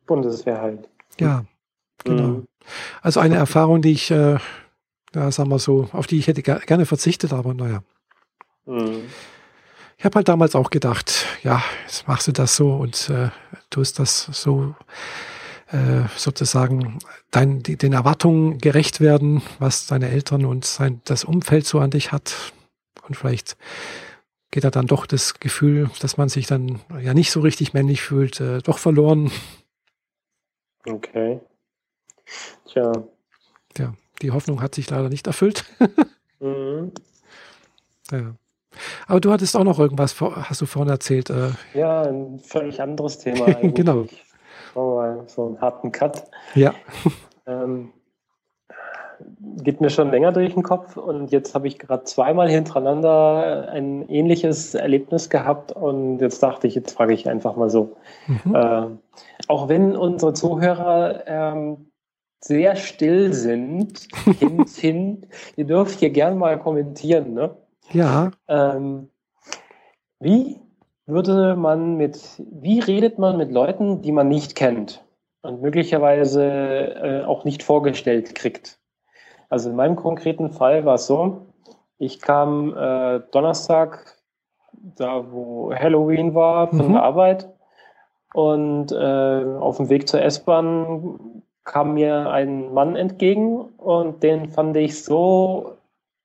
[0.06, 0.90] Bundeswehr halt.
[1.20, 1.46] Ja,
[2.04, 2.28] genau.
[2.28, 2.48] Mhm.
[3.02, 4.38] Also eine Erfahrung, die ich, äh,
[5.14, 7.84] ja, sagen wir so, auf die ich hätte gerne verzichtet, aber naja.
[8.66, 9.04] Mhm
[10.04, 13.30] ich habe halt damals auch gedacht, ja, jetzt machst du das so und äh,
[13.70, 14.76] tust das so
[15.68, 17.00] äh, sozusagen
[17.32, 21.90] dein, die, den Erwartungen gerecht werden, was deine Eltern und sein, das Umfeld so an
[21.90, 22.52] dich hat.
[23.08, 23.56] Und vielleicht
[24.52, 28.02] geht da dann doch das Gefühl, dass man sich dann ja nicht so richtig männlich
[28.02, 29.32] fühlt, äh, doch verloren.
[30.86, 31.40] Okay.
[32.66, 32.92] Tja.
[33.78, 35.64] Ja, die Hoffnung hat sich leider nicht erfüllt.
[36.42, 36.92] mhm.
[38.12, 38.36] Ja.
[39.08, 41.30] Aber du hattest auch noch irgendwas, hast du vorhin erzählt.
[41.30, 43.46] Äh ja, ein völlig anderes Thema.
[43.62, 44.06] genau.
[44.76, 46.24] mal so einen harten Cut.
[46.56, 46.74] Ja.
[47.46, 47.92] Ähm,
[49.62, 54.08] geht mir schon länger durch den Kopf und jetzt habe ich gerade zweimal hintereinander ein
[54.10, 57.96] ähnliches Erlebnis gehabt und jetzt dachte ich, jetzt frage ich einfach mal so.
[58.28, 58.56] Mhm.
[58.56, 58.86] Äh,
[59.48, 61.92] auch wenn unsere Zuhörer ähm,
[62.42, 64.08] sehr still sind,
[64.40, 67.56] hin, hin, ihr dürft hier gern mal kommentieren, ne?
[67.92, 68.32] Ja.
[68.48, 69.10] Ähm,
[70.20, 70.60] wie
[71.06, 75.04] würde man mit, wie redet man mit Leuten, die man nicht kennt
[75.42, 78.80] und möglicherweise äh, auch nicht vorgestellt kriegt?
[79.50, 81.46] Also in meinem konkreten Fall war es so,
[81.98, 84.18] ich kam äh, Donnerstag,
[84.72, 86.94] da wo Halloween war, von mhm.
[86.94, 87.50] der Arbeit
[88.34, 94.76] und äh, auf dem Weg zur S-Bahn kam mir ein Mann entgegen und den fand
[94.76, 95.78] ich so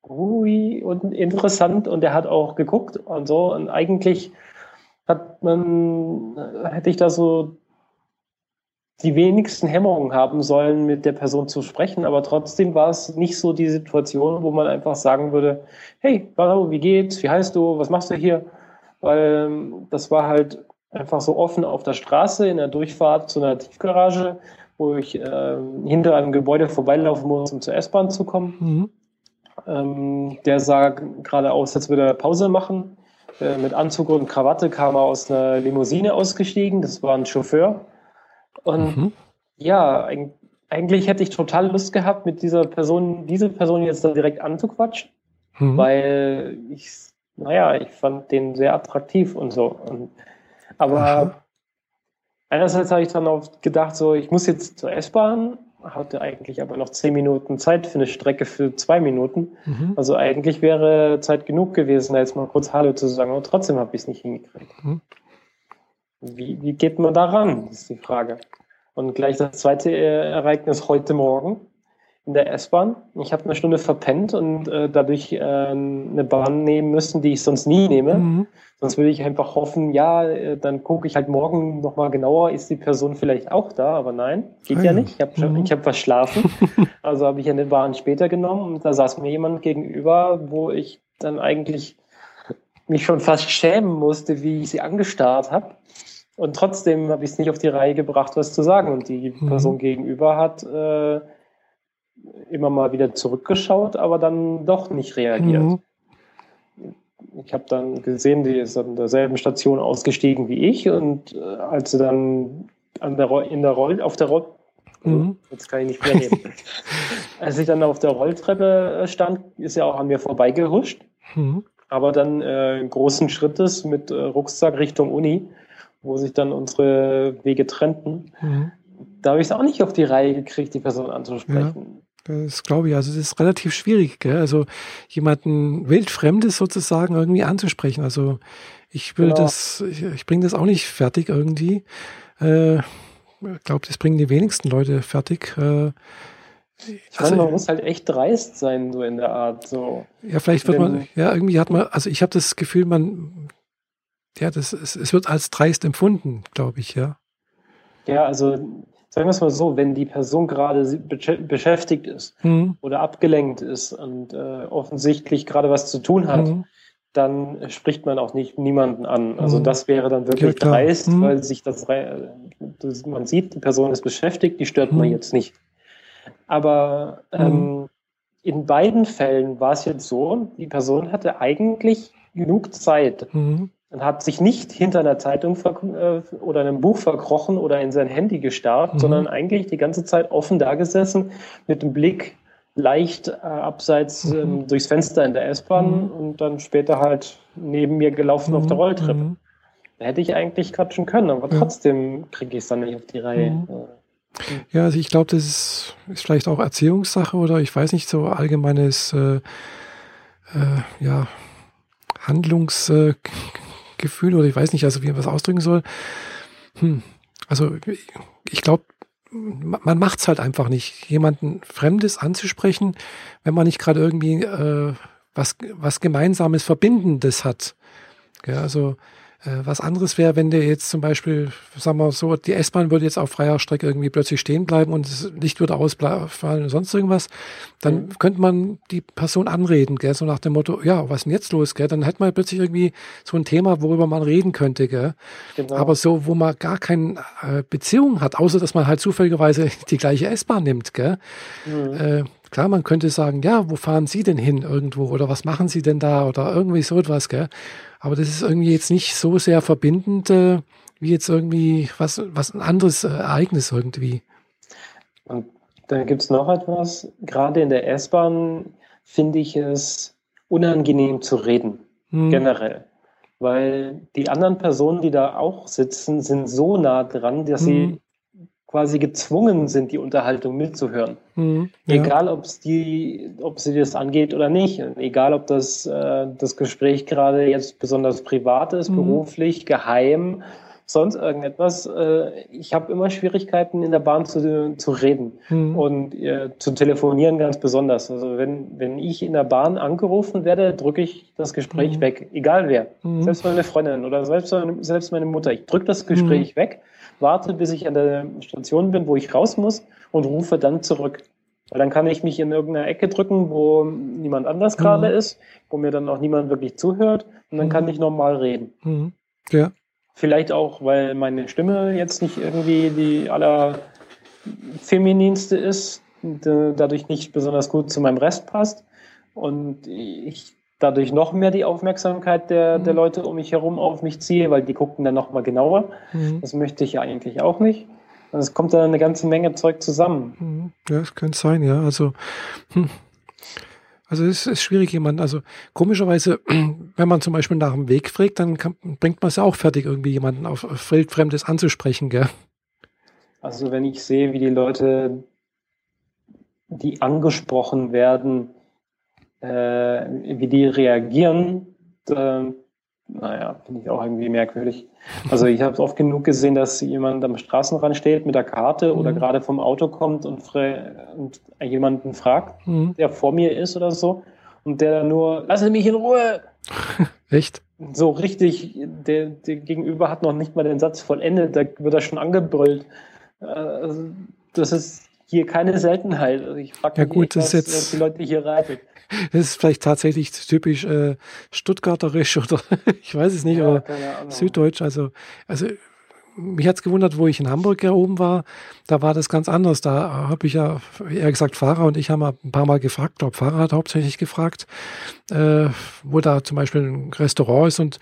[0.09, 4.32] ui und interessant und er hat auch geguckt und so und eigentlich
[5.06, 6.36] hat man,
[6.70, 7.56] hätte ich da so
[9.02, 13.38] die wenigsten Hemmungen haben sollen, mit der Person zu sprechen, aber trotzdem war es nicht
[13.38, 15.64] so die Situation, wo man einfach sagen würde,
[16.00, 18.44] hey, hallo, wie geht's, wie heißt du, was machst du hier?
[19.00, 23.40] Weil ähm, das war halt einfach so offen auf der Straße in der Durchfahrt zu
[23.40, 24.38] einer Tiefgarage,
[24.78, 25.56] wo ich äh,
[25.86, 28.56] hinter einem Gebäude vorbeilaufen muss, um zur S-Bahn zu kommen.
[28.59, 28.90] Mhm.
[29.68, 32.96] Ähm, der sah gerade aus, als würde er Pause machen.
[33.40, 36.82] Äh, mit Anzug und Krawatte kam er aus einer Limousine ausgestiegen.
[36.82, 37.84] Das war ein Chauffeur.
[38.64, 39.12] Und mhm.
[39.56, 40.08] ja,
[40.70, 45.10] eigentlich hätte ich total Lust gehabt, mit dieser Person, diese Person jetzt dann direkt anzuquatschen,
[45.58, 45.76] mhm.
[45.76, 46.90] weil ich
[47.38, 49.66] naja, ich fand den sehr attraktiv und so.
[49.66, 50.10] Und,
[50.76, 51.44] aber Aha.
[52.50, 56.76] einerseits habe ich dann auch gedacht, so, ich muss jetzt zur S-Bahn, hatte eigentlich aber
[56.76, 59.57] noch zehn Minuten Zeit für eine Strecke für zwei Minuten.
[59.64, 59.93] Mhm.
[59.97, 63.76] Also eigentlich wäre Zeit genug gewesen, da jetzt mal kurz Hallo zu sagen, und trotzdem
[63.76, 64.85] habe ich es nicht hingekriegt.
[64.85, 65.01] Mhm.
[66.20, 68.39] Wie, wie geht man da ran, ist die Frage.
[68.95, 71.61] Und gleich das zweite Ereignis heute Morgen
[72.29, 72.95] in der S-Bahn.
[73.14, 77.43] Ich habe eine Stunde verpennt und äh, dadurch äh, eine Bahn nehmen müssen, die ich
[77.43, 78.14] sonst nie nehme.
[78.14, 78.47] Mhm.
[78.81, 82.68] Sonst würde ich einfach hoffen, ja, äh, dann gucke ich halt morgen nochmal genauer, ist
[82.68, 85.14] die Person vielleicht auch da, aber nein, geht ah, ja nicht.
[85.14, 85.64] Ich habe mhm.
[85.70, 86.51] hab verschlafen.
[87.03, 91.01] also habe ich eine Bahn später genommen und da saß mir jemand gegenüber, wo ich
[91.18, 91.97] dann eigentlich
[92.89, 95.76] mich schon fast schämen musste, wie ich sie angestarrt habe.
[96.37, 98.93] Und trotzdem habe ich es nicht auf die Reihe gebracht, was zu sagen.
[98.93, 99.49] Und die mhm.
[99.49, 101.20] Person gegenüber hat äh,
[102.50, 105.62] immer mal wieder zurückgeschaut, aber dann doch nicht reagiert.
[105.62, 105.78] Mhm.
[107.44, 111.90] Ich habe dann gesehen, die ist an derselben Station ausgestiegen wie ich und äh, als
[111.90, 112.68] sie dann
[113.00, 114.46] an der in der Roll auf der Roll
[115.02, 115.36] mhm.
[115.50, 116.40] jetzt kann ich nicht mehr reden.
[117.40, 121.04] als ich dann auf der Rolltreppe stand, ist er auch an mir vorbeigehuscht,
[121.34, 121.64] mhm.
[121.88, 125.46] aber dann äh, großen Schrittes mit äh, Rucksack Richtung Uni,
[126.02, 128.32] wo sich dann unsere Wege trennten.
[128.40, 128.72] Mhm.
[129.22, 132.02] Da habe ich es auch nicht auf die Reihe gekriegt, die Person anzusprechen.
[132.24, 132.94] Das glaube ich.
[132.94, 134.36] Also es ist relativ schwierig, gell?
[134.36, 134.66] also
[135.08, 138.02] jemanden wildfremdes sozusagen irgendwie anzusprechen.
[138.02, 138.38] Also
[138.90, 139.42] ich will genau.
[139.42, 141.84] das, ich, ich bringe das auch nicht fertig irgendwie.
[142.40, 145.56] Äh, ich glaube, das bringen die wenigsten Leute fertig.
[145.56, 145.92] Äh,
[146.86, 149.66] ich also, meine, man muss halt echt dreist sein, so in der Art.
[149.66, 150.06] So.
[150.22, 153.48] Ja, vielleicht wird man, ja, irgendwie hat man, also ich habe das Gefühl, man,
[154.38, 157.18] ja, das, es, es wird als dreist empfunden, glaube ich, ja.
[158.06, 158.86] Ja, also
[159.18, 162.76] sagen wir es mal so, wenn die Person gerade beschäftigt ist mhm.
[162.80, 166.64] oder abgelenkt ist und äh, offensichtlich gerade was zu tun hat, mhm.
[167.12, 169.40] dann spricht man auch nicht niemanden an.
[169.40, 169.64] Also mhm.
[169.64, 171.22] das wäre dann wirklich ja, dreist, mhm.
[171.22, 171.86] weil sich das,
[172.60, 175.12] das, man sieht, die Person ist beschäftigt, die stört man mhm.
[175.14, 175.52] jetzt nicht.
[176.46, 177.88] Aber ähm, mhm.
[178.42, 183.26] in beiden Fällen war es jetzt so, die Person hatte eigentlich genug Zeit.
[183.34, 187.93] Mhm und hat sich nicht hinter einer Zeitung äh, oder einem Buch verkrochen oder in
[187.93, 188.99] sein Handy gestarrt, mhm.
[188.99, 191.30] sondern eigentlich die ganze Zeit offen da gesessen
[191.66, 192.36] mit dem Blick
[192.74, 194.39] leicht äh, abseits mhm.
[194.39, 196.11] ähm, durchs Fenster in der S-Bahn mhm.
[196.11, 198.82] und dann später halt neben mir gelaufen auf der mhm.
[198.82, 199.14] Rolltreppe.
[199.14, 199.36] Mhm.
[199.99, 203.18] Da hätte ich eigentlich quatschen können, aber trotzdem kriege ich es dann nicht auf die
[203.18, 203.51] Reihe.
[203.51, 203.68] Mhm.
[204.70, 208.26] Ja, also ich glaube, das ist, ist, vielleicht auch Erziehungssache oder ich weiß nicht, so
[208.26, 209.41] allgemeines äh, äh,
[211.01, 211.26] ja,
[212.20, 213.14] Handlungs äh,
[213.99, 215.82] Gefühl oder ich weiß nicht, also wie man das ausdrücken soll.
[216.78, 217.03] Hm.
[217.49, 217.76] Also
[218.51, 218.84] ich glaube,
[219.30, 222.96] man macht es halt einfach nicht, jemanden Fremdes anzusprechen,
[223.44, 224.94] wenn man nicht gerade irgendwie äh,
[225.34, 227.74] was, was Gemeinsames, Verbindendes hat.
[228.46, 228.96] Ja, also
[229.45, 233.05] äh, was anderes wäre, wenn der jetzt zum Beispiel, sagen wir so, die S-Bahn würde
[233.05, 236.93] jetzt auf freier Strecke irgendwie plötzlich stehen bleiben und das Licht würde ausfallen und sonst
[236.93, 237.28] irgendwas,
[237.80, 238.18] dann mhm.
[238.18, 240.14] könnte man die Person anreden, gell?
[240.14, 241.76] so nach dem Motto, ja, was ist denn jetzt los?
[241.76, 241.86] Gell?
[241.86, 244.89] Dann hätte man plötzlich irgendwie so ein Thema, worüber man reden könnte.
[244.89, 245.14] Gell?
[245.55, 245.76] Genau.
[245.76, 249.99] Aber so, wo man gar keine äh, Beziehung hat, außer dass man halt zufälligerweise die
[249.99, 250.95] gleiche S-Bahn nimmt.
[250.95, 251.18] Gell?
[251.64, 251.95] Mhm.
[251.95, 255.68] Äh, klar, man könnte sagen, ja, wo fahren Sie denn hin irgendwo oder was machen
[255.68, 257.49] Sie denn da oder irgendwie so etwas, gell?
[258.01, 260.61] Aber das ist irgendwie jetzt nicht so sehr verbindend, äh,
[261.01, 264.22] wie jetzt irgendwie was, was ein anderes äh, Ereignis irgendwie.
[265.24, 265.46] Und
[265.88, 267.11] dann gibt es noch etwas.
[267.20, 268.74] Gerade in der S-Bahn
[269.05, 270.16] finde ich es
[270.49, 271.80] unangenehm zu reden,
[272.11, 272.30] hm.
[272.30, 272.84] generell.
[273.38, 277.66] Weil die anderen Personen, die da auch sitzen, sind so nah dran, dass hm.
[277.66, 278.01] sie
[278.68, 281.16] quasi gezwungen sind, die Unterhaltung mitzuhören.
[281.36, 281.96] Mhm, ja.
[281.96, 284.82] Egal, ob es die, ob sie das angeht oder nicht.
[284.96, 288.96] Egal, ob das, äh, das Gespräch gerade jetzt besonders privat ist, mhm.
[288.96, 290.42] beruflich, geheim,
[290.84, 291.86] sonst irgendetwas.
[291.86, 295.74] Äh, ich habe immer Schwierigkeiten in der Bahn zu, zu reden mhm.
[295.74, 298.10] und äh, zu telefonieren ganz besonders.
[298.10, 302.00] Also wenn, wenn ich in der Bahn angerufen werde, drücke ich das Gespräch mhm.
[302.02, 302.28] weg.
[302.34, 302.88] Egal wer.
[303.02, 303.22] Mhm.
[303.22, 305.54] Selbst meine Freundin oder selbst meine, selbst meine Mutter.
[305.54, 306.60] Ich drücke das Gespräch mhm.
[306.60, 306.80] weg
[307.20, 311.22] warte, bis ich an der Station bin, wo ich raus muss und rufe dann zurück.
[311.70, 314.82] Weil dann kann ich mich in irgendeiner Ecke drücken, wo niemand anders mhm.
[314.82, 315.38] gerade ist,
[315.68, 317.72] wo mir dann auch niemand wirklich zuhört und dann mhm.
[317.72, 318.72] kann ich normal reden.
[318.82, 319.12] Mhm.
[319.50, 319.72] Ja.
[320.14, 323.78] Vielleicht auch, weil meine Stimme jetzt nicht irgendwie die aller
[324.80, 328.84] femininste ist, dadurch nicht besonders gut zu meinem Rest passt
[329.34, 332.85] und ich dadurch noch mehr die Aufmerksamkeit der, mhm.
[332.85, 335.91] der Leute um mich herum auf mich ziehe, weil die gucken dann noch mal genauer.
[336.12, 336.41] Mhm.
[336.41, 337.87] Das möchte ich ja eigentlich auch nicht.
[338.31, 340.37] Und es kommt dann eine ganze Menge Zeug zusammen.
[340.39, 340.72] Mhm.
[340.89, 341.81] Ja, es könnte sein, ja.
[341.83, 342.12] Also,
[342.72, 342.91] hm.
[344.11, 345.41] Also es ist schwierig, jemand, also
[345.74, 346.41] komischerweise,
[346.97, 349.55] wenn man zum Beispiel nach dem Weg fragt, dann kann, bringt man es ja auch
[349.55, 352.29] fertig, irgendwie jemanden auf Fremdes anzusprechen, gell?
[353.43, 355.24] Also wenn ich sehe, wie die Leute,
[356.68, 358.51] die angesprochen werden,
[359.41, 359.49] äh,
[360.39, 361.74] wie die reagieren,
[362.11, 362.45] äh,
[363.11, 364.86] naja, finde ich auch irgendwie merkwürdig.
[365.30, 368.93] Also ich habe es oft genug gesehen, dass jemand am Straßenrand steht mit der Karte
[368.93, 369.01] mhm.
[369.01, 370.43] oder gerade vom Auto kommt und,
[371.16, 372.95] und jemanden fragt, mhm.
[372.99, 374.22] der vor mir ist oder so,
[374.64, 376.43] und der dann nur, lassen mich in Ruhe.
[377.30, 377.62] Echt?
[377.93, 382.01] So richtig, der, der Gegenüber hat noch nicht mal den Satz vollendet, da wird er
[382.01, 382.84] schon angebrüllt.
[383.41, 384.11] Also,
[384.53, 386.43] das ist hier keine Seltenheit.
[386.43, 388.80] Also ich frage mich, ja, gut, echt, was, jetzt, was die Leute hier reitet.
[389.32, 391.16] Das ist vielleicht tatsächlich typisch äh,
[391.50, 392.61] stuttgarterisch oder
[393.02, 393.84] ich weiß es nicht, ja, aber
[394.28, 394.82] süddeutsch.
[394.82, 395.11] Also,
[395.46, 395.66] also
[396.38, 398.44] mich hat es gewundert, wo ich in Hamburg ja oben war,
[398.86, 399.80] da war das ganz anders.
[399.80, 400.80] Da habe ich ja,
[401.11, 404.18] eher gesagt, Fahrer und ich haben ein paar Mal gefragt, ich glaube, Fahrer hat hauptsächlich
[404.18, 404.66] gefragt,
[405.30, 405.68] äh,
[406.04, 407.98] wo da zum Beispiel ein Restaurant ist und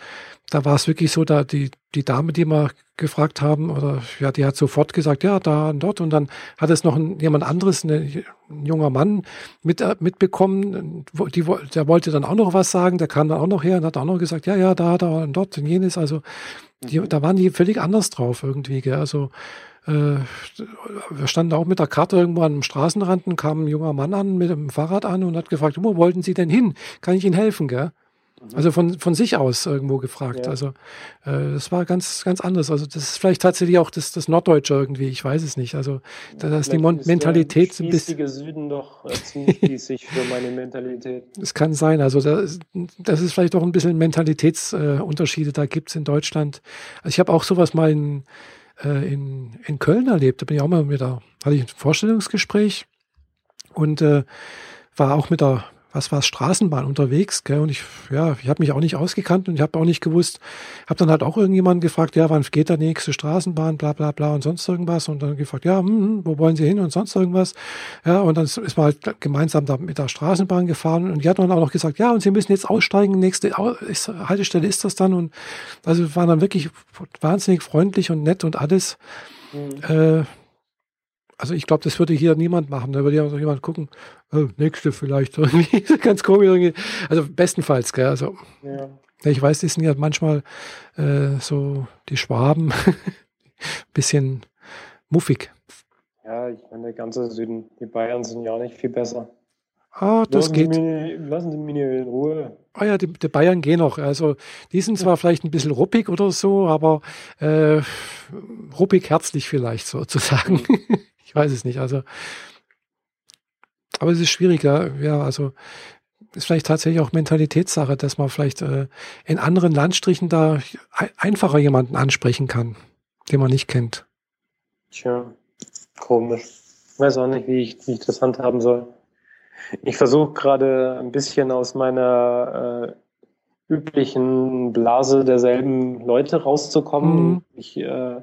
[0.50, 4.30] da war es wirklich so, da die, die Dame, die wir gefragt haben, oder ja,
[4.32, 6.00] die hat sofort gesagt, ja, da und dort.
[6.00, 9.22] Und dann hat es noch ein, jemand anderes, eine, ein junger Mann
[9.62, 11.44] mit, äh, mitbekommen, die,
[11.74, 13.96] der wollte dann auch noch was sagen, der kam dann auch noch her und hat
[13.96, 15.98] auch noch gesagt, ja, ja, da, da und dort und jenes.
[15.98, 16.22] Also
[16.82, 18.80] die, da waren die völlig anders drauf irgendwie.
[18.80, 18.94] Gell?
[18.94, 19.30] Also
[19.86, 20.16] äh,
[21.10, 24.36] wir standen auch mit der Karte irgendwo am Straßenrand und kam ein junger Mann an
[24.36, 26.74] mit dem Fahrrad an und hat gefragt, wo wollten Sie denn hin?
[27.00, 27.68] Kann ich Ihnen helfen?
[27.68, 27.92] Gell?
[28.40, 28.56] Mhm.
[28.56, 30.46] Also von, von sich aus irgendwo gefragt.
[30.46, 30.50] Ja.
[30.50, 30.68] Also
[31.24, 32.70] äh, das war ganz, ganz anders.
[32.70, 35.74] Also das ist vielleicht tatsächlich auch das, das Norddeutsche irgendwie, ich weiß es nicht.
[35.74, 36.00] Also
[36.38, 38.26] da ist die Mon ist Mentalität ein bisschen.
[38.28, 41.24] Süden doch äh, ziemlich spießig für meine Mentalität.
[41.40, 42.00] Es kann sein.
[42.00, 42.58] Also das,
[42.98, 46.60] das ist vielleicht auch ein bisschen Mentalitätsunterschiede, äh, da gibt es in Deutschland.
[46.98, 48.24] Also ich habe auch sowas mal in,
[48.84, 50.42] äh, in, in Köln erlebt.
[50.42, 52.86] Da bin ich auch mal mit der, hatte ich ein Vorstellungsgespräch
[53.74, 54.24] und äh,
[54.96, 55.64] war auch mit der
[55.96, 57.60] was war Straßenbahn unterwegs, gell?
[57.60, 60.40] Und ich, ja, ich habe mich auch nicht ausgekannt und ich habe auch nicht gewusst,
[60.86, 64.34] habe dann halt auch irgendjemanden gefragt, ja, wann geht der nächste Straßenbahn, bla bla bla
[64.34, 65.08] und sonst irgendwas.
[65.08, 67.54] Und dann gefragt, ja, hm, hm wo wollen Sie hin und sonst irgendwas.
[68.04, 71.38] Ja, und dann ist man halt gemeinsam da mit der Straßenbahn gefahren und die hat
[71.38, 75.14] dann auch noch gesagt, ja, und Sie müssen jetzt aussteigen, nächste Haltestelle ist das dann.
[75.14, 75.32] Und
[75.84, 76.68] also waren dann wirklich
[77.22, 78.98] wahnsinnig freundlich und nett und alles.
[79.54, 80.20] Mhm.
[80.20, 80.24] Äh,
[81.38, 82.92] also ich glaube, das würde hier niemand machen.
[82.92, 83.88] Da würde ja jemand gucken,
[84.32, 85.36] oh, nächste vielleicht.
[85.38, 85.80] Irgendwie.
[86.00, 86.46] Ganz komisch.
[86.46, 86.72] Irgendwie.
[87.08, 88.06] Also bestenfalls, gell?
[88.06, 88.88] Also, ja.
[89.24, 90.42] Ich weiß, die sind ja manchmal
[90.96, 92.72] äh, so die Schwaben
[93.94, 94.42] bisschen
[95.08, 95.50] muffig.
[96.24, 99.30] Ja, ich meine, der ganze Süden, die Bayern sind ja auch nicht viel besser.
[99.98, 100.74] Ah, das lassen geht.
[100.74, 102.56] Sie mich, lassen Sie mich in Ruhe.
[102.74, 103.96] Ah ja, die, die, Bayern gehen noch.
[103.96, 104.36] Also
[104.72, 107.00] die sind zwar vielleicht ein bisschen ruppig oder so, aber
[107.38, 107.80] äh,
[108.78, 110.60] ruppig herzlich vielleicht sozusagen.
[110.68, 110.98] Mhm.
[111.26, 111.80] Ich weiß es nicht.
[111.80, 112.02] Also,
[113.98, 114.94] aber es ist schwieriger.
[115.00, 115.52] Ja, also
[116.34, 118.86] ist vielleicht tatsächlich auch Mentalitätssache, dass man vielleicht äh,
[119.24, 120.60] in anderen Landstrichen da
[121.16, 122.76] einfacher jemanden ansprechen kann,
[123.32, 124.06] den man nicht kennt.
[124.90, 125.32] Tja,
[125.98, 126.44] komisch.
[126.92, 128.86] Ich weiß auch nicht, wie ich, wie ich das handhaben soll.
[129.82, 132.94] Ich versuche gerade ein bisschen aus meiner
[133.68, 137.28] äh, üblichen Blase derselben Leute rauszukommen.
[137.28, 137.42] Mhm.
[137.54, 138.20] Ich äh,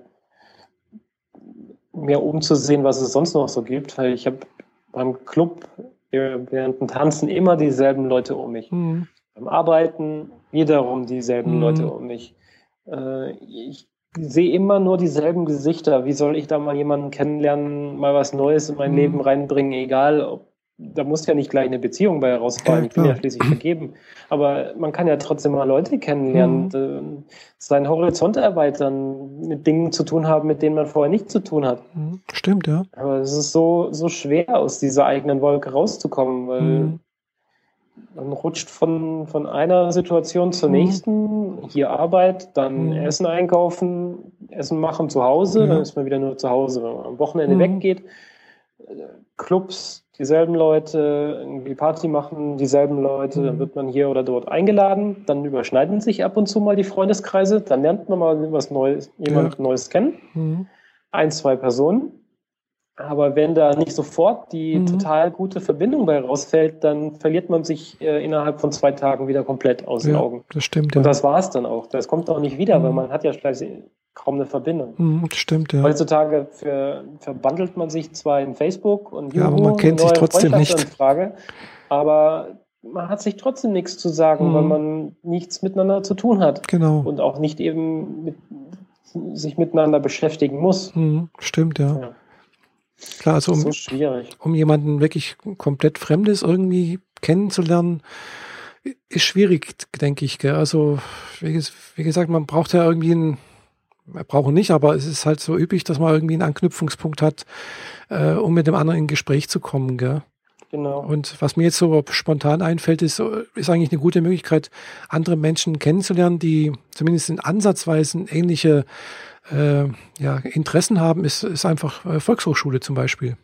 [1.93, 4.39] mir umzusehen, was es sonst noch so gibt, weil ich habe
[4.91, 5.67] beim Club
[6.11, 8.71] während dem Tanzen immer dieselben Leute um mich.
[8.71, 9.07] Mhm.
[9.35, 11.61] Beim Arbeiten wiederum dieselben mhm.
[11.61, 12.35] Leute um mich.
[12.85, 13.87] Äh, ich
[14.17, 16.05] sehe immer nur dieselben Gesichter.
[16.05, 18.97] Wie soll ich da mal jemanden kennenlernen, mal was Neues in mein mhm.
[18.97, 22.85] Leben reinbringen, egal ob da muss ja nicht gleich eine Beziehung bei herausfallen.
[22.85, 23.93] ich bin ja schließlich vergeben.
[24.29, 27.23] Aber man kann ja trotzdem mal Leute kennenlernen, mhm.
[27.57, 31.65] seinen Horizont erweitern, mit Dingen zu tun haben, mit denen man vorher nichts zu tun
[31.65, 31.81] hat.
[31.95, 32.21] Mhm.
[32.31, 32.83] Stimmt, ja.
[32.93, 36.99] Aber es ist so, so schwer, aus dieser eigenen Wolke rauszukommen, weil mhm.
[38.15, 40.75] man rutscht von, von einer Situation zur mhm.
[40.75, 42.93] nächsten, hier Arbeit, dann mhm.
[42.93, 47.05] Essen einkaufen, Essen machen zu Hause, dann ist man wieder nur zu Hause, wenn man
[47.05, 47.59] am Wochenende mhm.
[47.59, 48.03] weggeht.
[49.37, 53.59] Clubs, dieselben Leute, irgendwie Party machen, dieselben Leute, dann mhm.
[53.59, 57.61] wird man hier oder dort eingeladen, dann überschneiden sich ab und zu mal die Freundeskreise,
[57.61, 59.63] dann lernt man mal was Neues, jemand ja.
[59.63, 60.19] Neues kennen.
[60.33, 60.67] Mhm.
[61.11, 62.11] Ein, zwei Personen.
[62.95, 64.85] Aber wenn da nicht sofort die mhm.
[64.85, 69.43] total gute Verbindung bei rausfällt, dann verliert man sich äh, innerhalb von zwei Tagen wieder
[69.43, 70.43] komplett aus den Augen.
[70.53, 70.99] Das stimmt, ja.
[70.99, 71.87] Und das war es dann auch.
[71.87, 72.83] Das kommt auch nicht wieder, mhm.
[72.83, 73.33] weil man hat ja
[74.13, 74.93] kaum eine Verbindung.
[74.97, 75.81] Mhm, stimmt, ja.
[75.81, 80.51] Heutzutage für, verbandelt man sich zwar in Facebook und ja, aber man kennt sich trotzdem
[80.53, 80.79] nicht.
[80.79, 81.33] Frage,
[81.89, 84.53] aber man hat sich trotzdem nichts zu sagen, mhm.
[84.53, 86.67] weil man nichts miteinander zu tun hat.
[86.67, 86.99] Genau.
[86.99, 88.35] Und auch nicht eben mit,
[89.33, 90.93] sich miteinander beschäftigen muss.
[90.95, 91.99] Mhm, stimmt, ja.
[91.99, 92.15] ja.
[93.19, 94.29] Klar, also um, so schwierig.
[94.39, 98.01] um jemanden wirklich komplett Fremdes irgendwie kennenzulernen,
[99.09, 100.39] ist schwierig, denke ich.
[100.39, 100.55] Gell?
[100.55, 100.99] Also,
[101.39, 103.37] wie, gesagt, man braucht ja irgendwie einen,
[104.05, 107.45] brauchen nicht, aber es ist halt so üblich, dass man irgendwie einen Anknüpfungspunkt hat,
[108.09, 109.97] äh, um mit dem anderen in Gespräch zu kommen.
[109.97, 110.23] Gell?
[110.71, 110.99] Genau.
[111.01, 113.21] Und was mir jetzt so spontan einfällt, ist,
[113.53, 114.71] ist eigentlich eine gute Möglichkeit,
[115.07, 118.85] andere Menschen kennenzulernen, die zumindest in Ansatzweisen ähnliche
[119.51, 119.85] äh,
[120.17, 123.37] ja, Interessen haben, ist, ist einfach äh, Volkshochschule zum Beispiel.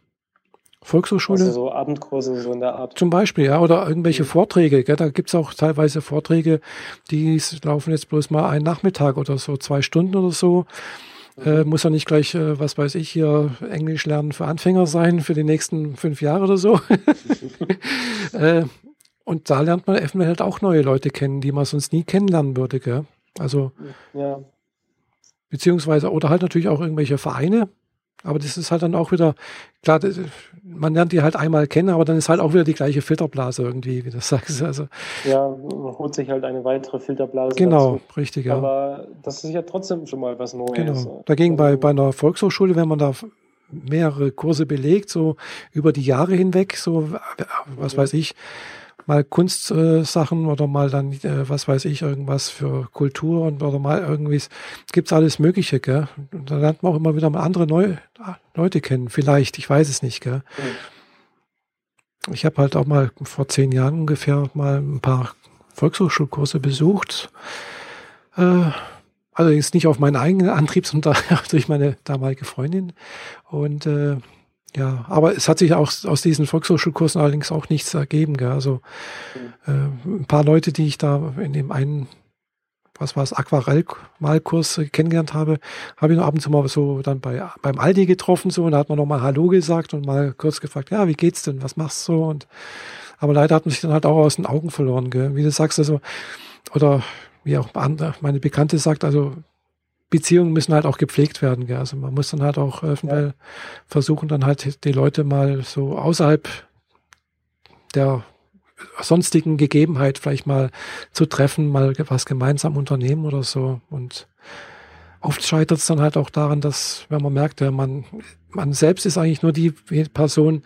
[0.90, 1.40] Volkshochschule.
[1.40, 2.98] Also so Abendkurse so in der Art.
[2.98, 4.28] Zum Beispiel, ja, oder irgendwelche mhm.
[4.28, 4.84] Vorträge.
[4.84, 4.96] Gell?
[4.96, 6.60] Da gibt's auch teilweise Vorträge,
[7.12, 10.66] die laufen jetzt bloß mal einen Nachmittag oder so, zwei Stunden oder so.
[11.38, 11.44] Mhm.
[11.46, 15.22] Äh, muss ja nicht gleich, äh, was weiß ich, hier Englisch lernen für Anfänger sein
[15.22, 16.80] für die nächsten fünf Jahre oder so.
[18.34, 18.64] äh,
[19.24, 22.58] und da lernt man eventuell halt auch neue Leute kennen, die man sonst nie kennenlernen
[22.58, 22.80] würde.
[22.80, 23.06] Gell?
[23.38, 23.72] Also
[24.14, 24.40] ja.
[25.50, 27.70] beziehungsweise oder halt natürlich auch irgendwelche Vereine,
[28.24, 29.36] aber das ist halt dann auch wieder,
[29.82, 30.00] klar,
[30.64, 33.64] man lernt die halt einmal kennen, aber dann ist halt auch wieder die gleiche Filterblase
[33.64, 34.62] irgendwie, wie du sagst.
[34.62, 34.88] Also,
[35.24, 37.56] ja, man holt sich halt eine weitere Filterblase.
[37.56, 38.20] Genau, dazu.
[38.20, 38.56] richtig, ja.
[38.56, 40.74] Aber das ist ja trotzdem schon mal was Neues.
[40.74, 41.24] Genau.
[41.26, 43.14] Dagegen bei, also bei einer Volkshochschule, wenn man da
[43.72, 45.36] mehrere Kurse belegt, so
[45.72, 47.10] über die Jahre hinweg, so,
[47.78, 48.36] was weiß ich,
[49.06, 53.80] mal Kunstsachen äh, oder mal dann, äh, was weiß ich, irgendwas für Kultur und oder
[53.80, 54.42] mal irgendwie,
[54.92, 56.08] gibt's alles Mögliche, gell?
[56.32, 57.98] Und da lernt man auch immer wieder mal andere neue
[58.56, 59.10] Leute kennen.
[59.10, 60.44] Vielleicht, ich weiß es nicht, gell?
[60.58, 62.34] Mhm.
[62.34, 65.34] Ich habe halt auch mal vor zehn Jahren ungefähr mal ein paar
[65.74, 67.32] Volkshochschulkurse besucht.
[68.36, 68.72] Äh,
[69.34, 71.16] allerdings nicht auf meinen eigenen Antrieb, sondern
[71.52, 72.94] durch meine damalige Freundin.
[73.50, 74.18] Und äh,
[74.76, 78.38] ja, aber es hat sich auch aus diesen Volkshochschulkursen allerdings auch nichts ergeben.
[78.38, 78.52] Gell?
[78.52, 78.82] Also
[79.66, 82.08] äh, ein paar Leute, die ich da in dem einen,
[82.98, 85.60] was war es, Aquarellmalkurs kennengelernt habe,
[85.98, 88.74] habe ich noch ab und zu mal so dann bei beim Aldi getroffen so und
[88.74, 91.64] da hat man noch mal Hallo gesagt und mal kurz gefragt, ja, wie geht's denn,
[91.64, 92.48] was machst du so und
[93.18, 95.36] aber leider hat man sich dann halt auch aus den Augen verloren, gell?
[95.36, 96.02] wie du sagst, also
[96.74, 97.04] oder
[97.44, 97.70] wie auch
[98.22, 99.34] meine Bekannte sagt, also
[100.10, 101.68] Beziehungen müssen halt auch gepflegt werden.
[101.68, 101.78] Gell?
[101.78, 103.34] Also man muss dann halt auch äh, ja.
[103.86, 106.48] versuchen, dann halt die Leute mal so außerhalb
[107.96, 108.24] der
[109.02, 110.72] sonstigen Gegebenheit vielleicht mal
[111.12, 113.82] zu treffen, mal was gemeinsam unternehmen oder so.
[113.90, 114.28] Und
[115.22, 118.06] oft scheitert es dann halt auch daran, dass, wenn man merkt, ja, man,
[118.50, 119.72] man selbst ist eigentlich nur die
[120.14, 120.64] Person,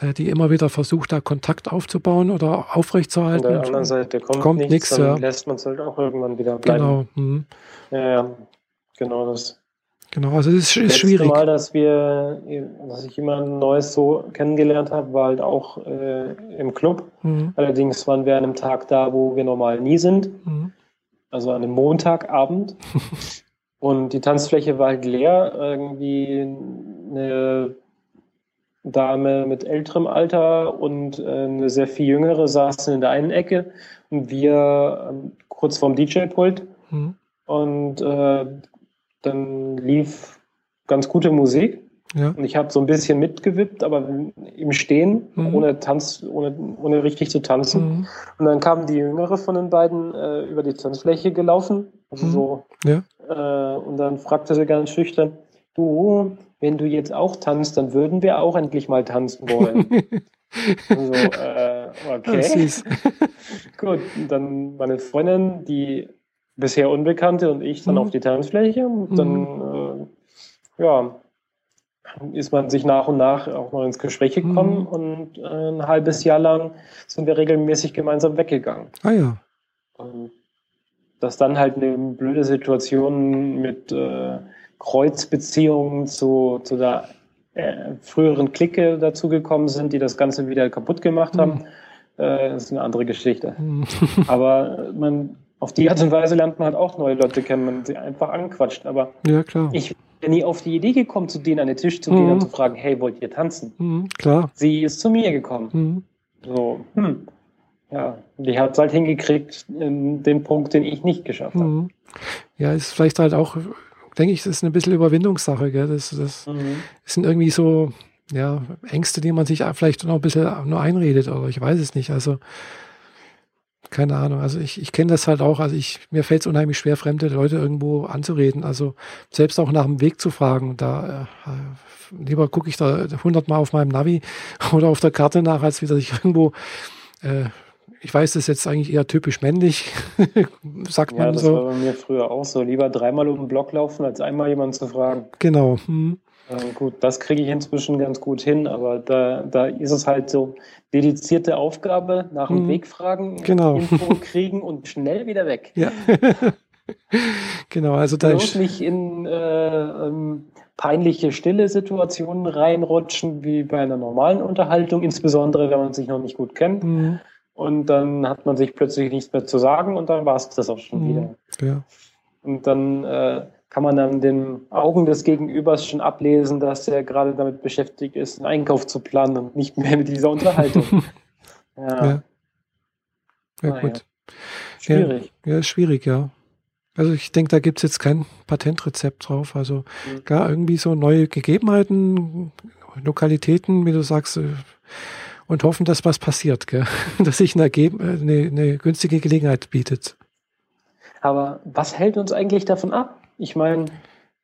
[0.00, 3.46] äh, die immer wieder versucht, da Kontakt aufzubauen oder aufrechtzuerhalten.
[3.46, 5.16] An der anderen Seite kommt, kommt nichts, nichts dann ja.
[5.16, 6.78] lässt man es halt auch irgendwann wieder bleiben.
[6.78, 7.06] Genau.
[7.14, 7.44] Mhm.
[7.90, 8.30] Ja, ja.
[8.98, 9.60] Genau das.
[10.10, 11.28] Genau, also es ist, ist schwierig.
[11.28, 12.40] Mal, dass wir,
[12.88, 17.04] dass ich jemand Neues so kennengelernt habe, war halt auch äh, im Club.
[17.22, 17.52] Mhm.
[17.56, 20.30] Allerdings waren wir an einem Tag da, wo wir normal nie sind.
[20.46, 20.72] Mhm.
[21.30, 22.76] Also an einem Montagabend.
[23.80, 25.52] Und die Tanzfläche war halt leer.
[25.54, 26.40] Irgendwie
[27.10, 27.76] eine
[28.82, 33.70] Dame mit älterem Alter und äh, eine sehr viel jüngere saßen in der einen Ecke
[34.10, 36.66] und wir äh, kurz vorm DJ-Pult.
[36.90, 37.14] Mhm.
[37.46, 38.46] Und äh,
[39.22, 40.40] dann lief
[40.86, 41.82] ganz gute Musik.
[42.14, 42.30] Ja.
[42.30, 44.08] Und ich habe so ein bisschen mitgewippt, aber
[44.56, 45.54] im Stehen, mhm.
[45.54, 47.82] ohne Tanz, ohne, ohne richtig zu tanzen.
[47.82, 48.06] Mhm.
[48.38, 51.92] Und dann kam die Jüngere von den beiden äh, über die Tanzfläche gelaufen.
[52.10, 52.30] Also mhm.
[52.30, 52.64] so.
[52.84, 53.02] Ja.
[53.28, 55.36] Äh, und dann fragte sie ganz schüchtern,
[55.74, 59.86] du, wenn du jetzt auch tanzt, dann würden wir auch endlich mal tanzen wollen.
[60.88, 62.70] so, äh, okay.
[63.78, 66.08] Gut, und dann meine Freundin, die
[66.58, 68.00] bisher Unbekannte und ich dann mhm.
[68.02, 68.86] auf die Tanzfläche.
[68.86, 70.06] Und dann, mhm.
[70.78, 71.14] äh, ja,
[72.32, 74.86] ist man sich nach und nach auch mal ins Gespräch gekommen mhm.
[74.86, 76.72] und äh, ein halbes Jahr lang
[77.06, 78.88] sind wir regelmäßig gemeinsam weggegangen.
[79.02, 79.36] Ah ja.
[79.94, 80.30] Und
[81.20, 84.38] dass dann halt eine blöde Situation mit äh,
[84.78, 87.08] Kreuzbeziehungen zu, zu der
[87.54, 91.64] äh, früheren Clique dazugekommen sind, die das Ganze wieder kaputt gemacht haben,
[92.16, 92.22] mhm.
[92.22, 93.54] äh, ist eine andere Geschichte.
[93.58, 93.84] Mhm.
[94.28, 97.74] Aber man auf die Art und Weise lernt man halt auch neue Leute kennen, wenn
[97.76, 98.86] man sie einfach anquatscht.
[98.86, 99.70] Aber ja, klar.
[99.72, 102.32] ich bin nie auf die Idee gekommen, zu denen an den Tisch zu gehen mhm.
[102.32, 103.72] und zu fragen, hey, wollt ihr tanzen?
[103.78, 104.50] Mhm, klar.
[104.54, 105.68] Sie ist zu mir gekommen.
[105.72, 106.02] Mhm.
[106.44, 107.26] So, hm.
[107.90, 111.64] Ja, die hat es halt hingekriegt, in den Punkt, den ich nicht geschafft habe.
[111.64, 111.90] Mhm.
[112.58, 113.56] Ja, ist vielleicht halt auch,
[114.18, 115.88] denke ich, das ist eine bisschen Überwindungssache, gell?
[115.88, 116.82] Das, das mhm.
[117.04, 117.92] sind irgendwie so,
[118.30, 121.94] ja, Ängste, die man sich vielleicht noch ein bisschen nur einredet, oder ich weiß es
[121.94, 122.10] nicht.
[122.10, 122.38] Also,
[123.90, 124.40] keine Ahnung.
[124.40, 125.60] Also ich, ich kenne das halt auch.
[125.60, 128.64] Also ich, mir fällt es unheimlich schwer, fremde Leute irgendwo anzureden.
[128.64, 128.94] Also
[129.30, 130.76] selbst auch nach dem Weg zu fragen.
[130.76, 134.20] Da äh, lieber gucke ich da hundertmal auf meinem Navi
[134.72, 136.52] oder auf der Karte nach, als wieder ich irgendwo
[137.22, 137.46] äh,
[138.00, 139.90] ich weiß, das ist jetzt eigentlich eher typisch männlich,
[140.88, 141.46] sagt ja, man so.
[141.48, 142.62] Ja, das war bei mir früher auch so.
[142.62, 145.26] Lieber dreimal um den Block laufen, als einmal jemanden zu fragen.
[145.38, 145.78] Genau.
[145.86, 146.18] Hm.
[146.50, 150.30] Ähm, gut, das kriege ich inzwischen ganz gut hin, aber da, da ist es halt
[150.30, 150.54] so
[150.94, 152.68] dedizierte Aufgabe, nach dem mhm.
[152.68, 153.76] Weg fragen, genau.
[153.76, 155.72] Info kriegen und schnell wieder weg.
[155.74, 155.92] Ja.
[157.68, 160.46] genau, also da ist nicht in äh, ähm,
[160.76, 166.36] peinliche stille Situationen reinrutschen, wie bei einer normalen Unterhaltung, insbesondere wenn man sich noch nicht
[166.36, 166.84] gut kennt.
[166.84, 167.20] Mhm.
[167.52, 170.70] Und dann hat man sich plötzlich nichts mehr zu sagen und dann war es das
[170.70, 171.08] auch schon mhm.
[171.08, 171.34] wieder.
[171.60, 171.82] Ja.
[172.42, 173.46] Und dann äh,
[173.78, 178.38] kann man dann den Augen des Gegenübers schon ablesen, dass er gerade damit beschäftigt ist,
[178.38, 181.04] einen Einkauf zu planen und nicht mehr mit dieser Unterhaltung.
[181.76, 182.06] ja.
[182.06, 182.22] ja.
[183.62, 183.98] Ja, ah, gut.
[183.98, 184.34] Ja.
[184.80, 185.32] Schwierig.
[185.46, 186.30] Ja, ja, schwierig, ja.
[186.96, 189.54] Also ich denke, da gibt es jetzt kein Patentrezept drauf.
[189.54, 190.24] Also mhm.
[190.24, 192.50] gar irgendwie so neue Gegebenheiten,
[193.04, 194.56] Lokalitäten, wie du sagst, äh,
[195.46, 196.84] und hoffen, dass was passiert, gell?
[197.20, 200.16] dass sich eine, eine, eine günstige Gelegenheit bietet.
[201.20, 203.14] Aber was hält uns eigentlich davon ab?
[203.38, 203.86] Ich meine,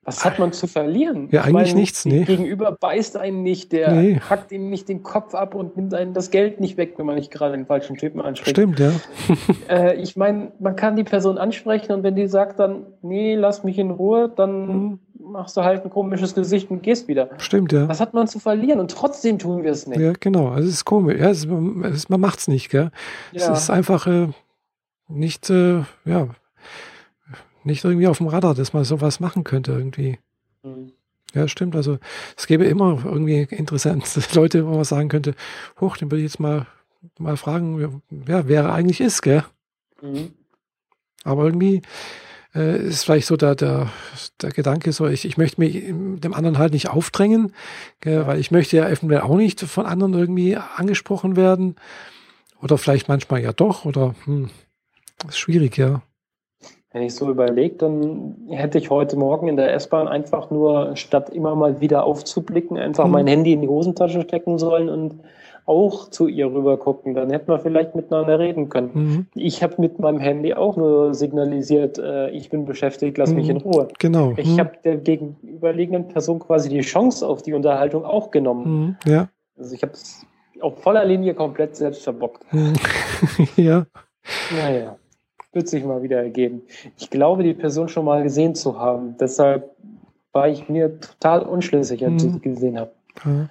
[0.04, 1.28] was hat man zu verlieren?
[1.30, 2.24] Ja, eigentlich meine, nichts, nee.
[2.24, 4.20] Gegenüber beißt einen nicht, der nee.
[4.20, 7.14] hackt ihm nicht den Kopf ab und nimmt einen das Geld nicht weg, wenn man
[7.14, 8.56] nicht gerade den falschen Typen anspricht.
[8.56, 8.92] Stimmt, ja.
[9.68, 13.64] äh, ich meine, man kann die Person ansprechen und wenn die sagt dann, nee, lass
[13.64, 14.98] mich in Ruhe, dann mhm.
[15.18, 17.30] machst du halt ein komisches Gesicht und gehst wieder.
[17.38, 17.88] Stimmt, ja.
[17.88, 18.80] Was hat man zu verlieren?
[18.80, 20.00] Und trotzdem tun wir es nicht.
[20.00, 20.48] Ja, genau.
[20.48, 21.18] Also es ist komisch.
[21.18, 21.46] Ja, es,
[21.94, 22.90] es, man macht's nicht, gell?
[23.32, 23.52] Ja.
[23.52, 24.28] Es ist einfach äh,
[25.08, 26.28] nicht, äh, ja,
[27.64, 30.18] nicht irgendwie auf dem Radar, dass man sowas machen könnte irgendwie.
[30.62, 30.92] Mhm.
[31.34, 31.74] Ja, stimmt.
[31.74, 31.98] Also
[32.36, 35.34] es gäbe immer irgendwie interessante Leute, wo man sagen könnte,
[35.80, 36.66] hoch, den würde ich jetzt mal,
[37.18, 39.44] mal fragen, wer, wer er eigentlich ist, gell?
[40.00, 40.32] Mhm.
[41.24, 41.82] Aber irgendwie
[42.54, 43.90] äh, ist vielleicht so der, der,
[44.40, 47.52] der Gedanke so, ich, ich möchte mich dem anderen halt nicht aufdrängen,
[48.00, 51.76] gell, weil ich möchte ja eventuell auch nicht von anderen irgendwie angesprochen werden.
[52.62, 54.50] Oder vielleicht manchmal ja doch, oder hm,
[55.28, 56.02] ist schwierig, ja.
[56.94, 61.28] Wenn ich so überlege, dann hätte ich heute Morgen in der S-Bahn einfach nur, statt
[61.28, 63.10] immer mal wieder aufzublicken, einfach mhm.
[63.10, 65.16] mein Handy in die Hosentasche stecken sollen und
[65.66, 67.14] auch zu ihr rüber gucken.
[67.14, 68.90] Dann hätten wir vielleicht miteinander reden können.
[68.94, 69.26] Mhm.
[69.34, 73.36] Ich habe mit meinem Handy auch nur signalisiert, äh, ich bin beschäftigt, lass mhm.
[73.36, 73.88] mich in Ruhe.
[73.98, 74.34] Genau.
[74.36, 74.60] Ich mhm.
[74.60, 78.96] habe der gegenüberliegenden Person quasi die Chance auf die Unterhaltung auch genommen.
[79.04, 79.10] Mhm.
[79.10, 79.28] Ja.
[79.58, 80.24] Also ich habe es
[80.60, 82.44] auf voller Linie komplett selbst verbockt.
[82.52, 82.74] Mhm.
[83.56, 83.84] ja.
[84.56, 84.94] Naja
[85.54, 86.62] wird sich mal wieder ergeben.
[86.98, 89.16] Ich glaube, die Person schon mal gesehen zu haben.
[89.18, 89.70] Deshalb
[90.32, 92.92] war ich mir total unschlüssig, als ich sie gesehen habe.
[93.24, 93.48] Ja.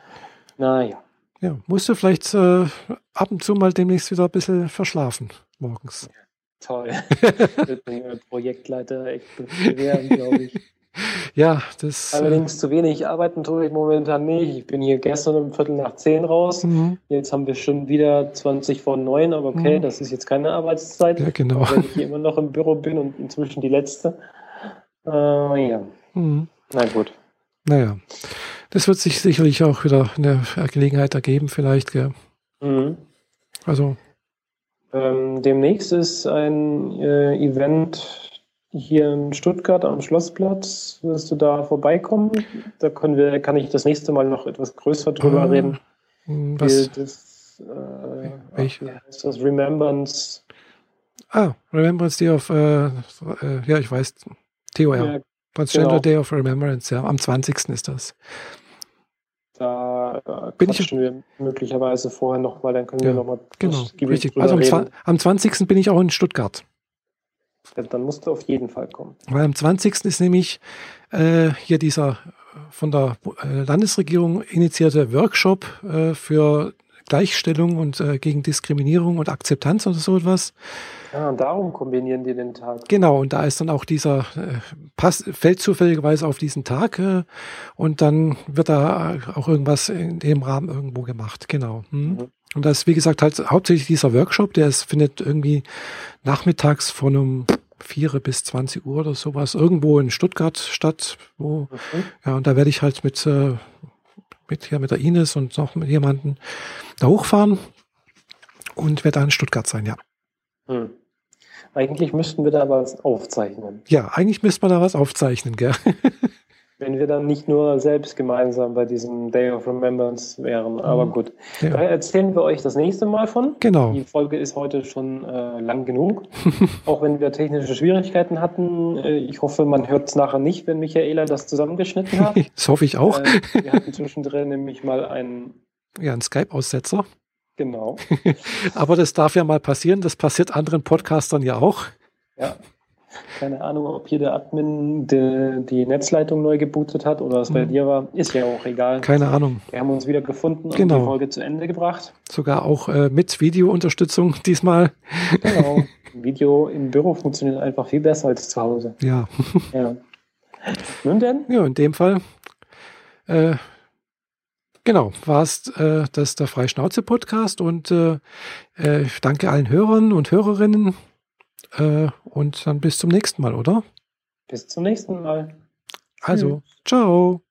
[0.57, 1.03] Naja.
[1.41, 2.65] Ja, musst du vielleicht äh,
[3.13, 5.29] ab und zu mal demnächst wieder ein bisschen verschlafen
[5.59, 6.09] morgens.
[6.13, 6.19] Ja,
[6.59, 6.91] toll.
[7.65, 10.72] wird mir Projektleiter echt bewerben, glaube ich.
[11.33, 12.13] Ja, das.
[12.13, 14.57] Allerdings äh, zu wenig arbeiten tue ich momentan nicht.
[14.57, 16.63] Ich bin hier gestern um Viertel nach zehn raus.
[16.63, 16.99] Mhm.
[17.09, 19.81] Jetzt haben wir schon wieder 20 vor neun, aber okay, mhm.
[19.81, 21.19] das ist jetzt keine Arbeitszeit.
[21.19, 21.67] Ja, genau.
[21.71, 24.19] Wenn ich hier immer noch im Büro bin und inzwischen die letzte.
[25.05, 25.81] Äh, ja.
[26.13, 26.47] Mhm.
[26.73, 27.11] Na gut.
[27.65, 27.97] Naja.
[28.69, 30.41] Das wird sich sicherlich auch wieder eine
[30.71, 32.11] Gelegenheit ergeben, vielleicht, gell?
[32.61, 32.97] Mhm.
[33.65, 33.95] Also.
[34.93, 38.32] Ähm, demnächst ist ein äh, Event
[38.73, 40.99] hier in Stuttgart am Schlossplatz.
[41.03, 42.31] Wirst du da vorbeikommen?
[42.79, 45.79] Da können wir, kann ich das nächste Mal noch etwas größer drüber ah, reden.
[46.25, 46.91] Was?
[46.91, 48.81] Das, äh, Welch?
[48.81, 49.39] Wie heißt das?
[49.39, 50.41] Remembrance.
[51.29, 52.89] Ah, Remembrance Day of, äh, äh,
[53.65, 54.15] ja, ich weiß,
[54.75, 54.97] TOR.
[54.97, 55.19] Ja,
[55.53, 55.99] Transgender genau.
[55.99, 57.03] Day of Remembrance, ja.
[57.03, 57.69] Am 20.
[57.69, 58.15] ist das.
[59.53, 63.39] Da äh, bin ich wir möglicherweise vorher noch, weil dann können ja, wir nochmal.
[63.59, 64.35] Genau, richtig.
[64.35, 65.67] Also am, am 20.
[65.67, 66.65] bin ich auch in Stuttgart.
[67.75, 69.15] Dann musst du auf jeden Fall kommen.
[69.27, 70.05] Weil am 20.
[70.05, 70.59] ist nämlich
[71.11, 72.19] äh, hier dieser
[72.69, 76.73] von der äh, Landesregierung initiierte Workshop äh, für
[77.09, 80.53] Gleichstellung und äh, gegen Diskriminierung und Akzeptanz oder so etwas.
[81.11, 82.87] Ja, und darum kombinieren die den Tag.
[82.87, 84.59] Genau, und da ist dann auch dieser, äh,
[84.95, 87.23] Pass, fällt zufälligerweise auf diesen Tag äh,
[87.75, 91.47] und dann wird da auch irgendwas in dem Rahmen irgendwo gemacht.
[91.49, 91.83] Genau.
[91.91, 92.09] Hm.
[92.09, 92.31] Mhm.
[92.55, 95.63] Und das ist, wie gesagt, halt hauptsächlich dieser Workshop, der ist, findet irgendwie
[96.23, 97.45] nachmittags von um
[97.79, 101.17] 4 bis 20 Uhr oder sowas irgendwo in Stuttgart statt.
[101.37, 102.03] Wo, mhm.
[102.25, 103.55] Ja, und da werde ich halt mit, äh,
[104.49, 106.35] mit, hier mit der Ines und noch mit jemandem
[106.99, 107.59] da hochfahren
[108.75, 109.95] und werde da in Stuttgart sein, ja.
[110.67, 110.91] Mhm.
[111.75, 113.81] Eigentlich müssten wir da was aufzeichnen.
[113.87, 115.73] Ja, eigentlich müsste man da was aufzeichnen, gell?
[116.79, 120.81] Wenn wir dann nicht nur selbst gemeinsam bei diesem Day of Remembrance wären.
[120.81, 121.11] Aber mhm.
[121.11, 121.69] gut, ja.
[121.69, 123.55] da erzählen wir euch das nächste Mal von.
[123.59, 123.93] Genau.
[123.93, 126.23] Die Folge ist heute schon äh, lang genug.
[126.85, 128.97] Auch wenn wir technische Schwierigkeiten hatten.
[128.97, 132.35] Äh, ich hoffe, man hört es nachher nicht, wenn Michaela das zusammengeschnitten hat.
[132.55, 133.19] das hoffe ich auch.
[133.19, 135.53] Äh, wir hatten zwischendrin nämlich mal einen...
[135.99, 137.05] Ja, einen Skype-Aussetzer.
[137.55, 137.97] Genau.
[138.75, 140.01] Aber das darf ja mal passieren.
[140.01, 141.85] Das passiert anderen Podcastern ja auch.
[142.37, 142.55] Ja.
[143.39, 147.65] Keine Ahnung, ob hier der Admin die, die Netzleitung neu gebootet hat oder was bei
[147.65, 147.69] mhm.
[147.69, 148.07] dir war.
[148.13, 149.01] Ist ja auch egal.
[149.01, 149.61] Keine Ahnung.
[149.69, 150.95] Wir haben uns wieder gefunden genau.
[150.95, 152.13] und die Folge zu Ende gebracht.
[152.29, 154.91] Sogar auch äh, mit Videounterstützung diesmal.
[155.41, 155.83] Genau.
[156.13, 158.95] Video im Büro funktioniert einfach viel besser als zu Hause.
[159.01, 159.27] Ja.
[159.73, 159.95] ja.
[161.03, 161.45] Nun denn?
[161.49, 162.21] Ja, in dem Fall.
[163.27, 163.55] Äh,
[164.83, 168.19] genau, war es äh, das der Freischnauze-Podcast und äh,
[168.77, 170.93] äh, ich danke allen Hörern und Hörerinnen
[171.77, 173.83] äh, und dann bis zum nächsten Mal, oder?
[174.47, 175.55] Bis zum nächsten Mal.
[176.21, 177.42] Also, ciao.